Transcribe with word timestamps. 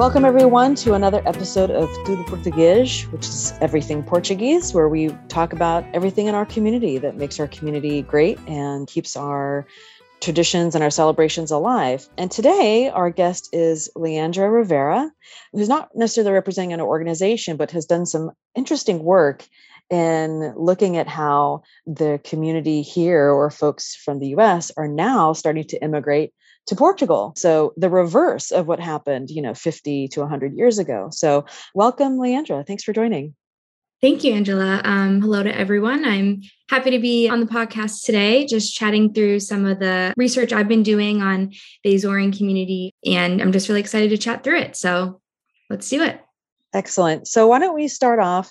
Welcome, 0.00 0.24
everyone, 0.24 0.76
to 0.76 0.94
another 0.94 1.20
episode 1.26 1.70
of 1.70 1.86
Tudo 2.06 2.24
Português, 2.24 3.02
which 3.12 3.28
is 3.28 3.52
everything 3.60 4.02
Portuguese, 4.02 4.72
where 4.72 4.88
we 4.88 5.10
talk 5.28 5.52
about 5.52 5.84
everything 5.92 6.26
in 6.26 6.34
our 6.34 6.46
community 6.46 6.96
that 6.96 7.16
makes 7.16 7.38
our 7.38 7.46
community 7.46 8.00
great 8.00 8.38
and 8.46 8.88
keeps 8.88 9.14
our 9.14 9.66
traditions 10.20 10.74
and 10.74 10.82
our 10.82 10.88
celebrations 10.88 11.50
alive. 11.50 12.08
And 12.16 12.30
today, 12.30 12.88
our 12.88 13.10
guest 13.10 13.50
is 13.52 13.90
Leandra 13.94 14.50
Rivera, 14.50 15.12
who's 15.52 15.68
not 15.68 15.90
necessarily 15.94 16.32
representing 16.32 16.72
an 16.72 16.80
organization, 16.80 17.58
but 17.58 17.70
has 17.72 17.84
done 17.84 18.06
some 18.06 18.30
interesting 18.54 19.04
work 19.04 19.46
in 19.90 20.54
looking 20.56 20.96
at 20.96 21.08
how 21.08 21.62
the 21.86 22.18
community 22.24 22.80
here 22.80 23.30
or 23.30 23.50
folks 23.50 23.94
from 23.94 24.18
the 24.18 24.28
US 24.28 24.72
are 24.78 24.88
now 24.88 25.34
starting 25.34 25.64
to 25.64 25.84
immigrate 25.84 26.32
to 26.66 26.76
Portugal. 26.76 27.32
So 27.36 27.72
the 27.76 27.90
reverse 27.90 28.50
of 28.50 28.66
what 28.66 28.80
happened, 28.80 29.30
you 29.30 29.42
know, 29.42 29.54
50 29.54 30.08
to 30.08 30.20
100 30.20 30.54
years 30.54 30.78
ago. 30.78 31.08
So 31.10 31.46
welcome, 31.74 32.18
Leandra. 32.18 32.66
Thanks 32.66 32.84
for 32.84 32.92
joining. 32.92 33.34
Thank 34.00 34.24
you, 34.24 34.32
Angela. 34.32 34.80
Um, 34.82 35.20
hello 35.20 35.42
to 35.42 35.54
everyone. 35.54 36.06
I'm 36.06 36.40
happy 36.70 36.90
to 36.90 36.98
be 36.98 37.28
on 37.28 37.40
the 37.40 37.46
podcast 37.46 38.04
today, 38.04 38.46
just 38.46 38.74
chatting 38.74 39.12
through 39.12 39.40
some 39.40 39.66
of 39.66 39.78
the 39.78 40.14
research 40.16 40.54
I've 40.54 40.68
been 40.68 40.82
doing 40.82 41.20
on 41.20 41.52
the 41.84 41.94
Azorean 41.94 42.34
community. 42.34 42.94
And 43.04 43.42
I'm 43.42 43.52
just 43.52 43.68
really 43.68 43.80
excited 43.80 44.08
to 44.08 44.16
chat 44.16 44.42
through 44.42 44.60
it. 44.60 44.74
So 44.74 45.20
let's 45.68 45.90
do 45.90 46.02
it. 46.02 46.18
Excellent. 46.72 47.28
So 47.28 47.48
why 47.48 47.58
don't 47.58 47.74
we 47.74 47.88
start 47.88 48.20
off? 48.20 48.50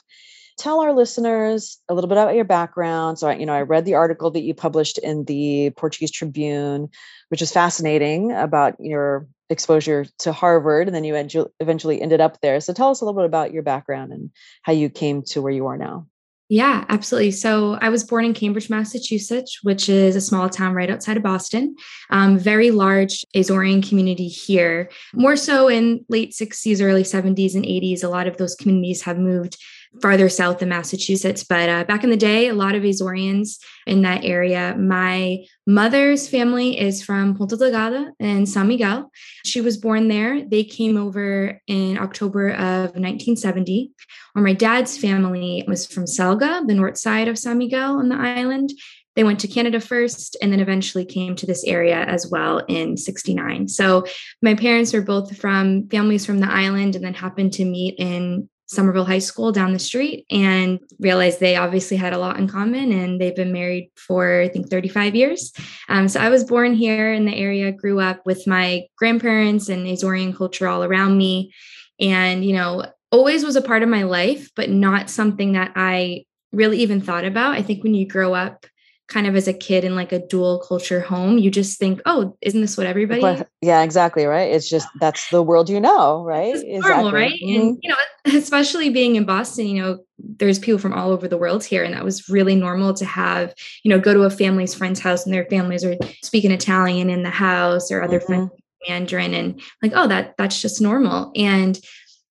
Tell 0.59 0.81
our 0.81 0.93
listeners 0.93 1.79
a 1.89 1.93
little 1.93 2.07
bit 2.07 2.17
about 2.17 2.35
your 2.35 2.45
background. 2.45 3.17
So, 3.17 3.29
you 3.31 3.45
know, 3.45 3.53
I 3.53 3.61
read 3.61 3.85
the 3.85 3.95
article 3.95 4.29
that 4.31 4.41
you 4.41 4.53
published 4.53 4.97
in 4.99 5.23
the 5.25 5.71
Portuguese 5.71 6.11
Tribune 6.11 6.89
which 7.29 7.41
is 7.41 7.51
fascinating 7.51 8.31
about 8.31 8.75
your 8.79 9.27
exposure 9.49 10.05
to 10.19 10.31
Harvard, 10.31 10.87
and 10.87 10.95
then 10.95 11.03
you 11.03 11.49
eventually 11.59 12.01
ended 12.01 12.21
up 12.21 12.41
there. 12.41 12.59
So 12.59 12.73
tell 12.73 12.89
us 12.89 13.01
a 13.01 13.05
little 13.05 13.19
bit 13.19 13.25
about 13.25 13.53
your 13.53 13.63
background 13.63 14.11
and 14.11 14.31
how 14.63 14.73
you 14.73 14.89
came 14.89 15.23
to 15.23 15.41
where 15.41 15.51
you 15.51 15.67
are 15.67 15.77
now. 15.77 16.07
Yeah, 16.51 16.83
absolutely. 16.89 17.29
So 17.29 17.77
I 17.79 17.89
was 17.89 18.03
born 18.03 18.25
in 18.25 18.33
Cambridge, 18.33 18.71
Massachusetts, 18.71 19.59
which 19.61 19.87
is 19.87 20.15
a 20.15 20.21
small 20.21 20.49
town 20.49 20.73
right 20.73 20.89
outside 20.89 21.15
of 21.15 21.21
Boston. 21.21 21.75
Um, 22.09 22.39
very 22.39 22.71
large 22.71 23.23
Azorean 23.35 23.87
community 23.87 24.27
here. 24.27 24.89
More 25.13 25.35
so 25.35 25.67
in 25.67 26.05
late 26.09 26.31
60s, 26.31 26.81
early 26.81 27.03
70s, 27.03 27.53
and 27.53 27.65
80s. 27.65 28.03
A 28.03 28.07
lot 28.07 28.25
of 28.25 28.37
those 28.37 28.55
communities 28.55 29.03
have 29.03 29.19
moved 29.19 29.57
farther 30.01 30.29
south 30.29 30.61
in 30.61 30.69
Massachusetts. 30.69 31.43
But 31.43 31.69
uh, 31.69 31.83
back 31.83 32.03
in 32.03 32.09
the 32.09 32.17
day, 32.17 32.47
a 32.47 32.53
lot 32.53 32.75
of 32.75 32.83
Azoreans 32.83 33.57
in 33.87 34.03
that 34.03 34.23
area. 34.23 34.75
My 34.77 35.39
mother's 35.65 36.27
family 36.27 36.79
is 36.79 37.03
from 37.03 37.35
Ponta 37.35 37.57
Delgada 37.57 38.11
in 38.19 38.45
San 38.45 38.67
Miguel. 38.67 39.11
She 39.45 39.61
was 39.61 39.77
born 39.77 40.07
there. 40.07 40.45
They 40.45 40.63
came 40.63 40.95
over 40.95 41.59
in 41.67 41.97
October 41.97 42.51
of 42.51 42.95
1970. 42.95 43.91
Or 44.35 44.41
my 44.41 44.53
dad's 44.53 44.97
family 44.97 45.63
was 45.67 45.87
from 45.87 46.05
Selga, 46.05 46.65
the 46.67 46.75
north 46.75 46.97
side 46.97 47.27
of 47.27 47.37
San 47.37 47.57
Miguel 47.57 47.97
on 47.97 48.09
the 48.09 48.15
island. 48.15 48.71
They 49.15 49.23
went 49.23 49.39
to 49.41 49.47
Canada 49.47 49.81
first 49.81 50.37
and 50.41 50.51
then 50.51 50.59
eventually 50.59 51.03
came 51.03 51.35
to 51.35 51.45
this 51.45 51.63
area 51.65 51.97
as 52.05 52.29
well 52.29 52.59
in 52.69 52.95
69. 52.95 53.67
So 53.67 54.05
my 54.41 54.53
parents 54.53 54.93
were 54.93 55.01
both 55.01 55.35
from 55.35 55.89
families 55.89 56.25
from 56.25 56.39
the 56.39 56.49
island 56.49 56.95
and 56.95 57.03
then 57.03 57.15
happened 57.15 57.53
to 57.53 57.65
meet 57.65 57.95
in 57.97 58.47
Somerville 58.69 59.05
High 59.05 59.19
School 59.19 59.51
down 59.51 59.73
the 59.73 59.79
street 59.79 60.25
and 60.29 60.79
realized 60.99 61.39
they 61.39 61.55
obviously 61.55 61.97
had 61.97 62.13
a 62.13 62.19
lot 62.19 62.37
in 62.37 62.47
common 62.47 62.91
and 62.91 63.19
they've 63.19 63.35
been 63.35 63.51
married 63.51 63.89
for, 63.95 64.41
I 64.41 64.47
think, 64.47 64.69
35 64.69 65.15
years. 65.15 65.51
Um, 65.89 66.07
so 66.07 66.19
I 66.19 66.29
was 66.29 66.43
born 66.43 66.75
here 66.75 67.11
in 67.11 67.25
the 67.25 67.35
area, 67.35 67.71
grew 67.71 67.99
up 67.99 68.21
with 68.27 68.45
my 68.45 68.83
grandparents 68.95 69.69
and 69.69 69.87
Azorean 69.87 70.35
culture 70.35 70.67
all 70.67 70.83
around 70.83 71.17
me. 71.17 71.51
And, 71.99 72.45
you 72.45 72.53
know, 72.53 72.85
always 73.11 73.43
was 73.43 73.55
a 73.55 73.61
part 73.61 73.81
of 73.81 73.89
my 73.89 74.03
life, 74.03 74.51
but 74.55 74.69
not 74.69 75.09
something 75.09 75.53
that 75.53 75.71
I 75.75 76.25
really 76.51 76.77
even 76.77 77.01
thought 77.01 77.25
about. 77.25 77.55
I 77.55 77.63
think 77.63 77.83
when 77.83 77.95
you 77.95 78.07
grow 78.07 78.35
up 78.35 78.67
kind 79.09 79.25
of 79.25 79.35
as 79.35 79.47
a 79.47 79.53
kid 79.53 79.83
in 79.83 79.95
like 79.95 80.11
a 80.11 80.25
dual 80.25 80.59
culture 80.59 81.01
home, 81.01 81.37
you 81.37 81.49
just 81.49 81.79
think, 81.79 82.01
oh, 82.05 82.37
isn't 82.41 82.61
this 82.61 82.77
what 82.77 82.85
everybody? 82.85 83.43
Yeah, 83.61 83.81
exactly. 83.81 84.25
Right. 84.25 84.51
It's 84.51 84.69
just 84.69 84.87
that's 84.99 85.29
the 85.29 85.43
world 85.43 85.69
you 85.69 85.81
know, 85.81 86.23
right? 86.23 86.53
It's 86.53 86.63
exactly. 86.63 86.89
normal, 86.89 87.11
right? 87.11 87.39
Mm-hmm. 87.43 87.61
And 87.61 87.79
you 87.81 87.89
know, 87.89 87.95
especially 88.37 88.89
being 88.89 89.15
in 89.15 89.25
Boston, 89.25 89.67
you 89.67 89.81
know, 89.81 89.99
there's 90.17 90.59
people 90.59 90.79
from 90.79 90.93
all 90.93 91.11
over 91.11 91.27
the 91.27 91.37
world 91.37 91.63
here, 91.63 91.83
and 91.83 91.93
that 91.93 92.03
was 92.03 92.29
really 92.29 92.55
normal 92.55 92.93
to 92.93 93.05
have, 93.05 93.53
you 93.83 93.89
know, 93.89 93.99
go 93.99 94.13
to 94.13 94.21
a 94.21 94.29
family's 94.29 94.75
friend's 94.75 94.99
house 94.99 95.25
and 95.25 95.33
their 95.33 95.45
families 95.45 95.83
are 95.83 95.97
speaking 96.23 96.51
Italian 96.51 97.09
in 97.09 97.23
the 97.23 97.29
house 97.29 97.91
or 97.91 98.01
other 98.01 98.19
mm-hmm. 98.19 98.27
friends 98.27 98.51
Mandarin, 98.87 99.33
and 99.33 99.61
like, 99.81 99.91
oh, 99.95 100.07
that 100.07 100.35
that's 100.37 100.61
just 100.61 100.81
normal. 100.81 101.31
And 101.35 101.79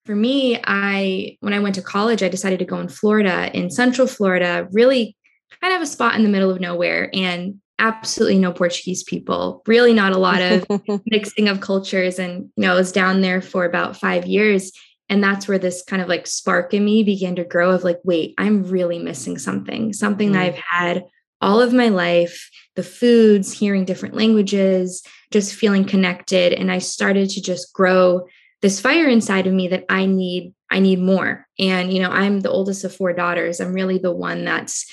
for 0.07 0.17
me, 0.17 0.59
I 0.65 1.37
when 1.41 1.53
I 1.53 1.59
went 1.59 1.75
to 1.75 1.83
college, 1.83 2.23
I 2.23 2.29
decided 2.29 2.59
to 2.61 2.65
go 2.65 2.79
in 2.79 2.89
Florida, 2.89 3.51
in 3.55 3.71
Central 3.71 4.07
Florida, 4.07 4.69
really 4.73 5.17
kind 5.63 5.75
of 5.75 5.83
a 5.83 5.87
spot 5.87 6.15
in 6.15 6.23
the 6.23 6.29
middle 6.29 6.51
of 6.51 6.61
nowhere 6.61 7.11
and 7.13 7.61
absolutely 7.79 8.39
no 8.39 8.53
Portuguese 8.53 9.05
people, 9.05 9.63
really 9.67 9.95
not 9.95 10.13
a 10.13 10.19
lot 10.19 10.41
of 10.41 10.67
mixing 11.07 11.49
of 11.49 11.61
cultures. 11.61 12.19
And, 12.19 12.51
you 12.57 12.63
know, 12.63 12.73
I 12.73 12.77
was 12.77 12.93
down 12.93 13.21
there 13.21 13.41
for 13.41 13.65
about 13.65 13.97
five 13.97 14.27
years. 14.27 14.73
And 15.09 15.23
that's 15.23 15.49
where 15.49 15.59
this 15.59 15.83
kind 15.83 16.03
of 16.03 16.09
like 16.09 16.27
spark 16.27 16.75
in 16.75 16.85
me 16.85 17.03
began 17.03 17.37
to 17.37 17.45
grow 17.45 17.71
of 17.71 17.85
like, 17.85 17.99
wait, 18.05 18.35
I'm 18.37 18.65
really 18.65 18.99
missing 18.99 19.39
something, 19.39 19.93
something 19.93 20.31
mm. 20.31 20.33
that 20.35 20.43
I've 20.43 20.59
had 20.59 21.05
all 21.41 21.61
of 21.61 21.73
my 21.73 21.89
life 21.89 22.51
the 22.79 22.83
foods, 22.85 23.53
hearing 23.53 23.85
different 23.85 24.15
languages, 24.15 25.03
just 25.33 25.53
feeling 25.53 25.85
connected. 25.85 26.53
And 26.53 26.71
I 26.71 26.79
started 26.79 27.29
to 27.31 27.43
just 27.43 27.73
grow 27.73 28.29
this 28.63 28.81
fire 28.81 29.09
inside 29.09 29.49
of 29.49 29.53
me 29.53 29.67
that 29.69 29.85
I 29.89 30.07
need 30.07 30.55
I 30.71 30.79
need 30.79 31.01
more. 31.01 31.45
And 31.59 31.93
you 31.93 32.01
know, 32.01 32.11
I'm 32.11 32.39
the 32.39 32.51
oldest 32.51 32.85
of 32.85 32.95
four 32.95 33.13
daughters. 33.13 33.61
I'm 33.61 33.73
really 33.73 33.99
the 33.99 34.13
one 34.13 34.45
that's 34.45 34.87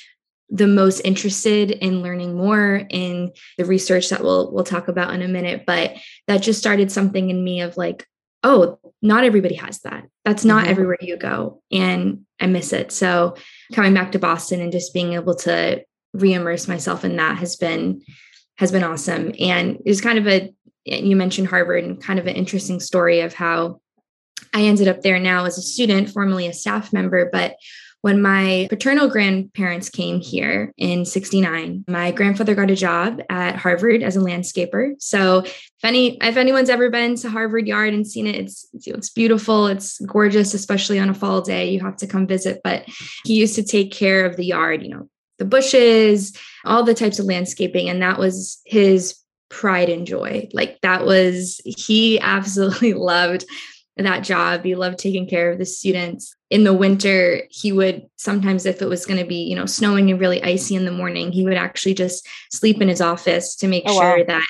the 0.49 0.67
most 0.67 1.01
interested 1.01 1.71
in 1.71 2.01
learning 2.01 2.35
more 2.35 2.85
in 2.89 3.31
the 3.57 3.65
research 3.65 4.09
that 4.09 4.23
we'll 4.23 4.51
we'll 4.51 4.63
talk 4.63 4.87
about 4.87 5.13
in 5.13 5.21
a 5.21 5.27
minute 5.27 5.63
but 5.65 5.95
that 6.27 6.43
just 6.43 6.59
started 6.59 6.91
something 6.91 7.29
in 7.29 7.43
me 7.43 7.61
of 7.61 7.77
like 7.77 8.07
oh 8.43 8.77
not 9.01 9.23
everybody 9.23 9.55
has 9.55 9.81
that. 9.81 10.05
That's 10.23 10.43
not 10.43 10.63
mm-hmm. 10.63 10.71
everywhere 10.71 10.97
you 11.01 11.17
go 11.17 11.61
and 11.71 12.25
i 12.39 12.47
miss 12.47 12.73
it. 12.73 12.91
So 12.91 13.35
coming 13.73 13.93
back 13.93 14.11
to 14.11 14.19
boston 14.19 14.61
and 14.61 14.71
just 14.71 14.93
being 14.93 15.13
able 15.13 15.35
to 15.35 15.83
re-immerse 16.13 16.67
myself 16.67 17.05
in 17.05 17.15
that 17.17 17.37
has 17.37 17.55
been 17.55 18.01
has 18.57 18.71
been 18.71 18.83
awesome. 18.83 19.33
And 19.39 19.79
it's 19.85 20.01
kind 20.01 20.17
of 20.17 20.27
a 20.27 20.53
you 20.85 21.15
mentioned 21.15 21.47
harvard 21.47 21.83
and 21.83 22.01
kind 22.01 22.19
of 22.19 22.27
an 22.27 22.35
interesting 22.35 22.79
story 22.79 23.21
of 23.21 23.33
how 23.33 23.81
i 24.53 24.61
ended 24.61 24.87
up 24.87 25.01
there 25.01 25.17
now 25.17 25.45
as 25.45 25.57
a 25.57 25.61
student 25.61 26.11
formerly 26.11 26.45
a 26.45 26.53
staff 26.53 26.93
member 26.93 27.27
but 27.31 27.55
when 28.05 28.21
my 28.21 28.67
paternal 28.69 29.07
grandparents 29.07 29.89
came 29.89 30.21
here 30.21 30.71
in 30.77 31.05
69 31.05 31.85
my 31.87 32.11
grandfather 32.11 32.53
got 32.53 32.69
a 32.69 32.75
job 32.75 33.19
at 33.31 33.55
harvard 33.55 34.03
as 34.03 34.15
a 34.15 34.19
landscaper. 34.19 34.93
So 34.99 35.39
if 35.39 35.83
any 35.83 36.15
if 36.21 36.37
anyone's 36.37 36.69
ever 36.69 36.91
been 36.91 37.15
to 37.15 37.31
harvard 37.31 37.65
yard 37.65 37.95
and 37.95 38.05
seen 38.05 38.27
it 38.27 38.35
it's 38.35 38.67
it's 38.73 39.09
beautiful. 39.09 39.65
It's 39.65 39.99
gorgeous 40.01 40.53
especially 40.53 40.99
on 40.99 41.09
a 41.09 41.15
fall 41.15 41.41
day. 41.41 41.71
You 41.71 41.79
have 41.79 41.97
to 41.97 42.05
come 42.05 42.27
visit 42.27 42.61
but 42.63 42.85
he 43.23 43.33
used 43.33 43.55
to 43.55 43.63
take 43.63 43.91
care 43.91 44.23
of 44.23 44.37
the 44.37 44.45
yard 44.45 44.83
you 44.83 44.89
know 44.89 45.09
the 45.39 45.45
bushes 45.45 46.37
all 46.63 46.83
the 46.83 46.93
types 46.93 47.17
of 47.17 47.25
landscaping 47.25 47.89
and 47.89 48.03
that 48.03 48.19
was 48.19 48.61
his 48.67 49.17
pride 49.49 49.89
and 49.89 50.05
joy. 50.05 50.47
Like 50.53 50.79
that 50.81 51.07
was 51.07 51.59
he 51.65 52.19
absolutely 52.35 52.93
loved 52.93 53.45
that 54.03 54.23
job. 54.23 54.63
He 54.63 54.75
loved 54.75 54.99
taking 54.99 55.27
care 55.27 55.51
of 55.51 55.57
the 55.57 55.65
students. 55.65 56.35
In 56.49 56.63
the 56.63 56.73
winter, 56.73 57.43
he 57.49 57.71
would 57.71 58.03
sometimes, 58.17 58.65
if 58.65 58.81
it 58.81 58.89
was 58.89 59.05
going 59.05 59.19
to 59.19 59.25
be, 59.25 59.43
you 59.43 59.55
know, 59.55 59.65
snowing 59.65 60.11
and 60.11 60.19
really 60.19 60.43
icy 60.43 60.75
in 60.75 60.85
the 60.85 60.91
morning, 60.91 61.31
he 61.31 61.43
would 61.43 61.53
actually 61.57 61.93
just 61.93 62.27
sleep 62.51 62.81
in 62.81 62.89
his 62.89 63.01
office 63.01 63.55
to 63.57 63.67
make 63.67 63.83
oh, 63.87 63.93
sure 63.93 64.17
wow. 64.19 64.23
that 64.27 64.47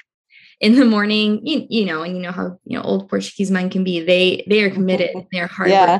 in 0.60 0.76
the 0.76 0.86
morning, 0.86 1.46
you, 1.46 1.66
you 1.70 1.86
know, 1.86 2.04
and 2.04 2.16
you 2.16 2.22
know 2.22 2.32
how 2.32 2.60
you 2.66 2.78
know 2.78 2.84
old 2.84 3.10
Portuguese 3.10 3.52
men 3.52 3.70
can 3.70 3.84
be. 3.84 4.02
They 4.02 4.46
they 4.48 4.64
are 4.64 4.70
committed. 4.70 5.12
They're 5.32 5.48
hard. 5.48 5.70
Yeah. 5.70 6.00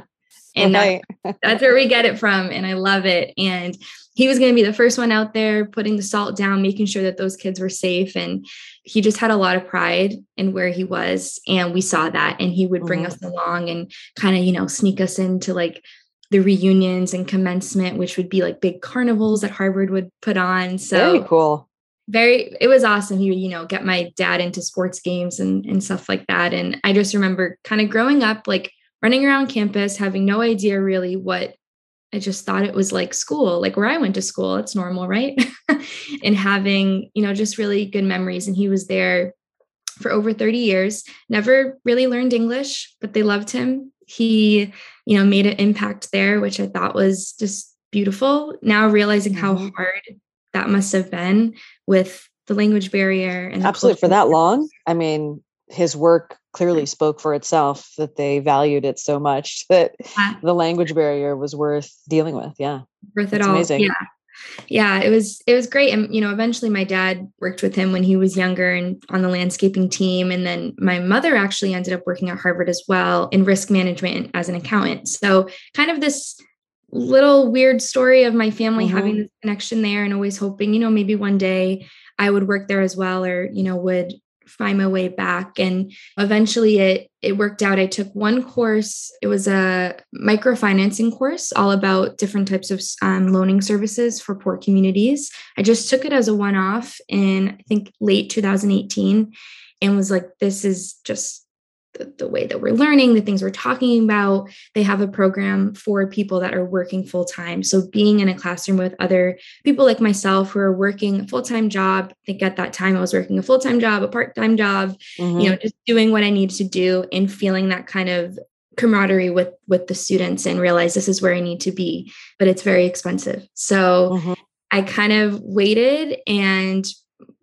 And 0.56 0.74
right. 0.74 1.02
that, 1.24 1.38
that's 1.42 1.62
where 1.62 1.74
we 1.74 1.88
get 1.88 2.06
it 2.06 2.18
from. 2.18 2.50
And 2.50 2.66
I 2.66 2.74
love 2.74 3.06
it. 3.06 3.34
And 3.38 3.78
he 4.16 4.30
was 4.30 4.40
going 4.40 4.52
to 4.52 4.56
be 4.56 4.64
the 4.64 4.74
first 4.74 4.98
one 4.98 5.12
out 5.12 5.34
there 5.34 5.66
putting 5.66 5.98
the 5.98 6.02
salt 6.02 6.38
down, 6.38 6.62
making 6.62 6.86
sure 6.86 7.04
that 7.04 7.18
those 7.18 7.36
kids 7.36 7.60
were 7.60 7.70
safe. 7.70 8.16
And 8.16 8.46
he 8.84 9.02
just 9.02 9.18
had 9.18 9.32
a 9.32 9.36
lot 9.36 9.58
of 9.58 9.68
pride 9.68 10.14
in 10.38 10.54
where 10.54 10.70
he 10.70 10.86
was. 10.86 11.40
And 11.48 11.74
we 11.74 11.82
saw 11.82 12.10
that. 12.10 12.40
And 12.40 12.52
he 12.52 12.66
would 12.66 12.84
bring 12.84 13.04
mm-hmm. 13.04 13.12
us 13.12 13.22
along 13.22 13.70
and 13.70 13.92
kind 14.16 14.38
of, 14.38 14.44
you 14.44 14.54
know, 14.54 14.68
sneak 14.68 15.02
us 15.02 15.20
into 15.20 15.54
like 15.54 15.84
the 16.32 16.40
reunions 16.40 17.14
and 17.14 17.28
commencement, 17.28 17.98
which 17.98 18.16
would 18.16 18.30
be 18.30 18.42
like 18.42 18.62
big 18.62 18.82
carnivals 18.82 19.42
that 19.42 19.52
Harvard 19.52 19.90
would 19.90 20.10
put 20.22 20.38
on. 20.38 20.78
So 20.78 21.12
very 21.12 21.28
cool. 21.28 21.70
Very, 22.08 22.56
it 22.62 22.68
was 22.68 22.84
awesome. 22.84 23.18
He 23.20 23.30
would, 23.30 23.40
you 23.40 23.50
know, 23.50 23.66
get 23.66 23.84
my 23.84 24.14
dad 24.16 24.40
into 24.40 24.62
sports 24.62 25.02
games 25.02 25.40
and, 25.40 25.66
and 25.66 25.84
stuff 25.84 26.08
like 26.08 26.26
that. 26.28 26.54
And 26.54 26.80
I 26.84 26.94
just 26.94 27.14
remember 27.14 27.58
kind 27.64 27.82
of 27.82 27.90
growing 27.90 28.24
up, 28.24 28.48
like 28.48 28.72
running 29.06 29.24
around 29.24 29.50
campus, 29.50 29.98
having 29.98 30.26
no 30.26 30.42
idea 30.42 30.82
really 30.82 31.16
what 31.16 31.54
I 32.12 32.18
just 32.18 32.44
thought 32.44 32.64
it 32.64 32.74
was 32.74 32.92
like 32.92 33.14
school, 33.14 33.62
like 33.62 33.78
where 33.78 33.86
I 33.86 34.00
went 34.00 34.16
to 34.16 34.22
school. 34.24 34.56
It's 34.56 34.74
normal, 34.74 35.08
right? 35.08 35.40
and 36.24 36.36
having, 36.36 37.12
you 37.14 37.22
know, 37.22 37.32
just 37.36 37.60
really 37.60 37.86
good 37.86 38.04
memories. 38.04 38.48
And 38.48 38.58
he 38.58 38.68
was 38.68 38.88
there 38.88 39.36
for 40.02 40.12
over 40.12 40.34
30 40.34 40.58
years, 40.58 41.04
never 41.30 41.78
really 41.86 42.08
learned 42.08 42.34
English, 42.34 42.96
but 43.00 43.14
they 43.14 43.22
loved 43.22 43.52
him. 43.52 43.92
He, 44.08 44.74
you 45.06 45.20
know, 45.20 45.24
made 45.24 45.46
an 45.46 45.58
impact 45.58 46.12
there, 46.12 46.42
which 46.42 46.60
I 46.60 46.66
thought 46.66 46.96
was 46.96 47.34
just 47.34 47.76
beautiful. 47.92 48.58
Now 48.64 48.88
realizing 48.88 49.36
how 49.36 49.54
mm-hmm. 49.54 49.70
hard 49.76 50.02
that 50.54 50.68
must 50.68 50.92
have 50.94 51.12
been 51.12 51.54
with 51.86 52.28
the 52.48 52.56
language 52.56 52.92
barrier 52.92 53.50
and 53.50 53.64
absolutely 53.64 54.00
for 54.00 54.08
that 54.08 54.30
long. 54.30 54.68
I 54.88 54.96
mean, 54.96 55.44
his 55.70 55.96
work 55.96 56.40
clearly 56.56 56.86
spoke 56.86 57.20
for 57.20 57.34
itself 57.34 57.92
that 57.98 58.16
they 58.16 58.40
valued 58.40 58.86
it 58.86 58.98
so 58.98 59.20
much 59.20 59.66
that 59.70 59.96
yeah. 60.18 60.36
the 60.42 60.54
language 60.54 60.96
barrier 60.96 61.36
was 61.36 61.56
worth 61.56 61.94
dealing 62.08 62.36
with. 62.36 62.54
Yeah. 62.58 62.82
Worth 63.16 63.34
it 63.34 63.42
all. 63.42 63.52
Amazing. 63.52 63.82
Yeah 63.82 63.94
yeah 64.68 65.00
it 65.00 65.10
was 65.10 65.42
it 65.48 65.54
was 65.54 65.66
great 65.68 65.94
and 65.94 66.14
you 66.14 66.20
know 66.20 66.32
eventually 66.32 66.70
my 66.70 66.84
dad 66.84 67.32
worked 67.40 67.62
with 67.62 67.76
him 67.76 67.92
when 67.92 68.04
he 68.04 68.16
was 68.16 68.36
younger 68.36 68.74
and 68.74 69.02
on 69.10 69.22
the 69.22 69.30
landscaping 69.30 69.90
team 69.90 70.30
and 70.30 70.46
then 70.46 70.74
my 70.78 71.00
mother 71.00 71.36
actually 71.36 71.74
ended 71.74 71.94
up 71.94 72.06
working 72.06 72.30
at 72.30 72.38
harvard 72.38 72.70
as 72.70 72.84
well 72.88 73.30
in 73.30 73.46
risk 73.46 73.70
management 73.70 74.30
as 74.34 74.50
an 74.50 74.56
accountant 74.56 75.08
so 75.08 75.48
kind 75.74 75.90
of 75.90 76.02
this 76.02 76.40
little 76.92 77.52
weird 77.52 77.82
story 77.82 78.24
of 78.24 78.34
my 78.34 78.52
family 78.52 78.86
mm-hmm. 78.86 78.98
having 78.98 79.18
this 79.18 79.30
connection 79.42 79.82
there 79.82 80.04
and 80.04 80.14
always 80.14 80.38
hoping 80.38 80.74
you 80.74 80.80
know 80.80 80.90
maybe 80.90 81.16
one 81.16 81.38
day 81.38 81.88
i 82.20 82.30
would 82.30 82.48
work 82.48 82.68
there 82.68 82.82
as 82.82 82.96
well 82.98 83.24
or 83.24 83.50
you 83.52 83.64
know 83.64 83.78
would 83.78 84.14
find 84.48 84.78
my 84.78 84.88
way 84.88 85.08
back. 85.08 85.60
And 85.60 85.92
eventually 86.18 86.80
it 86.80 87.12
it 87.22 87.38
worked 87.38 87.64
out. 87.64 87.80
I 87.80 87.88
took 87.88 88.14
one 88.14 88.44
course. 88.44 89.12
It 89.22 89.28
was 89.28 89.48
a 89.48 89.98
microfinancing 90.16 91.18
course 91.18 91.52
all 91.52 91.72
about 91.72 92.18
different 92.18 92.48
types 92.48 92.70
of 92.70 92.82
um, 93.02 93.34
loaning 93.34 93.62
services 93.62 94.22
for 94.22 94.36
poor 94.36 94.58
communities. 94.58 95.32
I 95.58 95.64
just 95.64 95.90
took 95.90 96.06
it 96.06 96.14
as 96.14 96.28
a 96.28 96.36
one-off 96.36 97.00
in 97.08 97.50
i 97.50 97.64
think 97.68 97.92
late 98.00 98.30
2018 98.30 99.34
and 99.82 99.96
was 99.96 100.12
like 100.12 100.28
this 100.40 100.66
is 100.66 100.96
just 101.04 101.45
the, 101.96 102.14
the 102.18 102.28
way 102.28 102.46
that 102.48 102.62
we're 102.62 102.74
learning, 102.74 103.14
the 103.14 103.22
things 103.22 103.42
we're 103.42 103.50
talking 103.50 104.04
about. 104.04 104.50
They 104.74 104.84
have 104.84 105.02
a 105.02 105.08
program 105.08 105.74
for 105.74 106.08
people 106.08 106.40
that 106.42 106.54
are 106.54 106.66
working 106.66 107.06
full 107.06 107.26
time. 107.26 107.64
So 107.64 107.88
being 107.90 108.20
in 108.20 108.30
a 108.30 108.36
classroom 108.36 108.78
with 108.78 108.96
other 109.00 109.40
people 109.64 109.86
like 109.86 110.00
myself 110.00 110.52
who 110.52 110.60
are 110.60 110.76
working 110.76 111.22
a 111.22 111.28
full 111.28 111.42
time 111.42 111.70
job, 111.70 112.12
I 112.12 112.16
think 112.26 112.44
at 112.44 112.58
that 112.58 112.74
time 112.74 112.96
I 112.96 113.02
was 113.02 113.14
working 113.14 113.40
a 113.40 113.44
full 113.44 113.60
time 113.60 113.80
job, 113.80 114.04
a 114.04 114.08
part 114.08 114.36
time 114.36 114.58
job, 114.58 114.98
mm-hmm. 115.18 115.40
you 115.40 115.50
know, 115.50 115.56
just 115.56 115.76
doing 115.86 116.12
what 116.12 116.24
I 116.24 116.30
needed 116.30 116.58
to 116.58 116.64
do 116.64 117.06
and 117.12 117.32
feeling 117.32 117.70
that 117.70 117.88
kind 117.88 118.10
of 118.10 118.38
camaraderie 118.78 119.30
with 119.30 119.54
with 119.68 119.88
the 119.88 119.96
students 119.96 120.46
and 120.46 120.60
realize 120.60 120.94
this 120.94 121.08
is 121.08 121.22
where 121.22 121.34
I 121.34 121.40
need 121.40 121.62
to 121.62 121.72
be, 121.72 122.12
but 122.38 122.48
it's 122.48 122.62
very 122.62 122.86
expensive. 122.86 123.48
So 123.54 124.12
mm-hmm. 124.14 124.34
I 124.72 124.82
kind 124.82 125.14
of 125.14 125.40
waited 125.42 126.20
and 126.28 126.86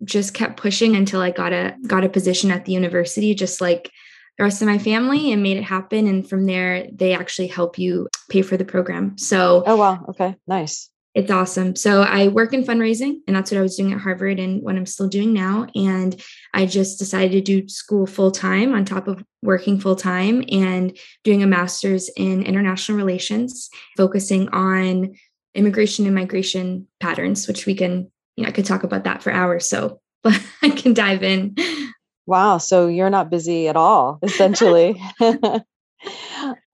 just 0.03 0.33
kept 0.33 0.57
pushing 0.57 0.95
until 0.95 1.21
I 1.21 1.31
got 1.31 1.53
a 1.53 1.75
got 1.87 2.03
a 2.03 2.09
position 2.09 2.51
at 2.51 2.65
the 2.65 2.73
university 2.73 3.33
just 3.33 3.61
like 3.61 3.89
the 4.37 4.43
rest 4.43 4.61
of 4.61 4.67
my 4.67 4.77
family 4.77 5.31
and 5.31 5.43
made 5.43 5.57
it 5.57 5.63
happen. 5.63 6.07
And 6.07 6.27
from 6.27 6.45
there, 6.45 6.87
they 6.91 7.13
actually 7.13 7.47
help 7.47 7.77
you 7.77 8.07
pay 8.29 8.41
for 8.41 8.57
the 8.57 8.65
program. 8.65 9.17
So, 9.17 9.63
oh, 9.65 9.75
wow. 9.75 10.05
Okay. 10.09 10.35
Nice. 10.47 10.89
It's 11.13 11.29
awesome. 11.29 11.75
So, 11.75 12.01
I 12.01 12.29
work 12.29 12.53
in 12.53 12.63
fundraising, 12.63 13.17
and 13.27 13.35
that's 13.35 13.51
what 13.51 13.59
I 13.59 13.61
was 13.61 13.77
doing 13.77 13.93
at 13.93 13.99
Harvard 13.99 14.39
and 14.39 14.63
what 14.63 14.75
I'm 14.75 14.87
still 14.87 15.07
doing 15.07 15.31
now. 15.31 15.67
And 15.75 16.19
I 16.55 16.65
just 16.65 16.97
decided 16.97 17.31
to 17.33 17.41
do 17.41 17.69
school 17.69 18.07
full 18.07 18.31
time 18.31 18.73
on 18.73 18.83
top 18.83 19.07
of 19.07 19.23
working 19.43 19.79
full 19.79 19.95
time 19.95 20.43
and 20.51 20.97
doing 21.23 21.43
a 21.43 21.47
master's 21.47 22.09
in 22.17 22.41
international 22.41 22.97
relations, 22.97 23.69
focusing 23.95 24.49
on 24.49 25.13
immigration 25.53 26.07
and 26.07 26.15
migration 26.15 26.87
patterns, 26.99 27.47
which 27.47 27.67
we 27.67 27.75
can, 27.75 28.11
you 28.35 28.43
know, 28.43 28.49
I 28.49 28.51
could 28.51 28.65
talk 28.65 28.83
about 28.83 29.03
that 29.03 29.21
for 29.21 29.31
hours. 29.31 29.69
So, 29.69 30.01
but 30.23 30.41
I 30.63 30.69
can 30.69 30.95
dive 30.95 31.21
in 31.21 31.55
Wow. 32.25 32.57
So 32.57 32.87
you're 32.87 33.09
not 33.09 33.29
busy 33.29 33.67
at 33.67 33.75
all, 33.75 34.19
essentially. 34.23 35.01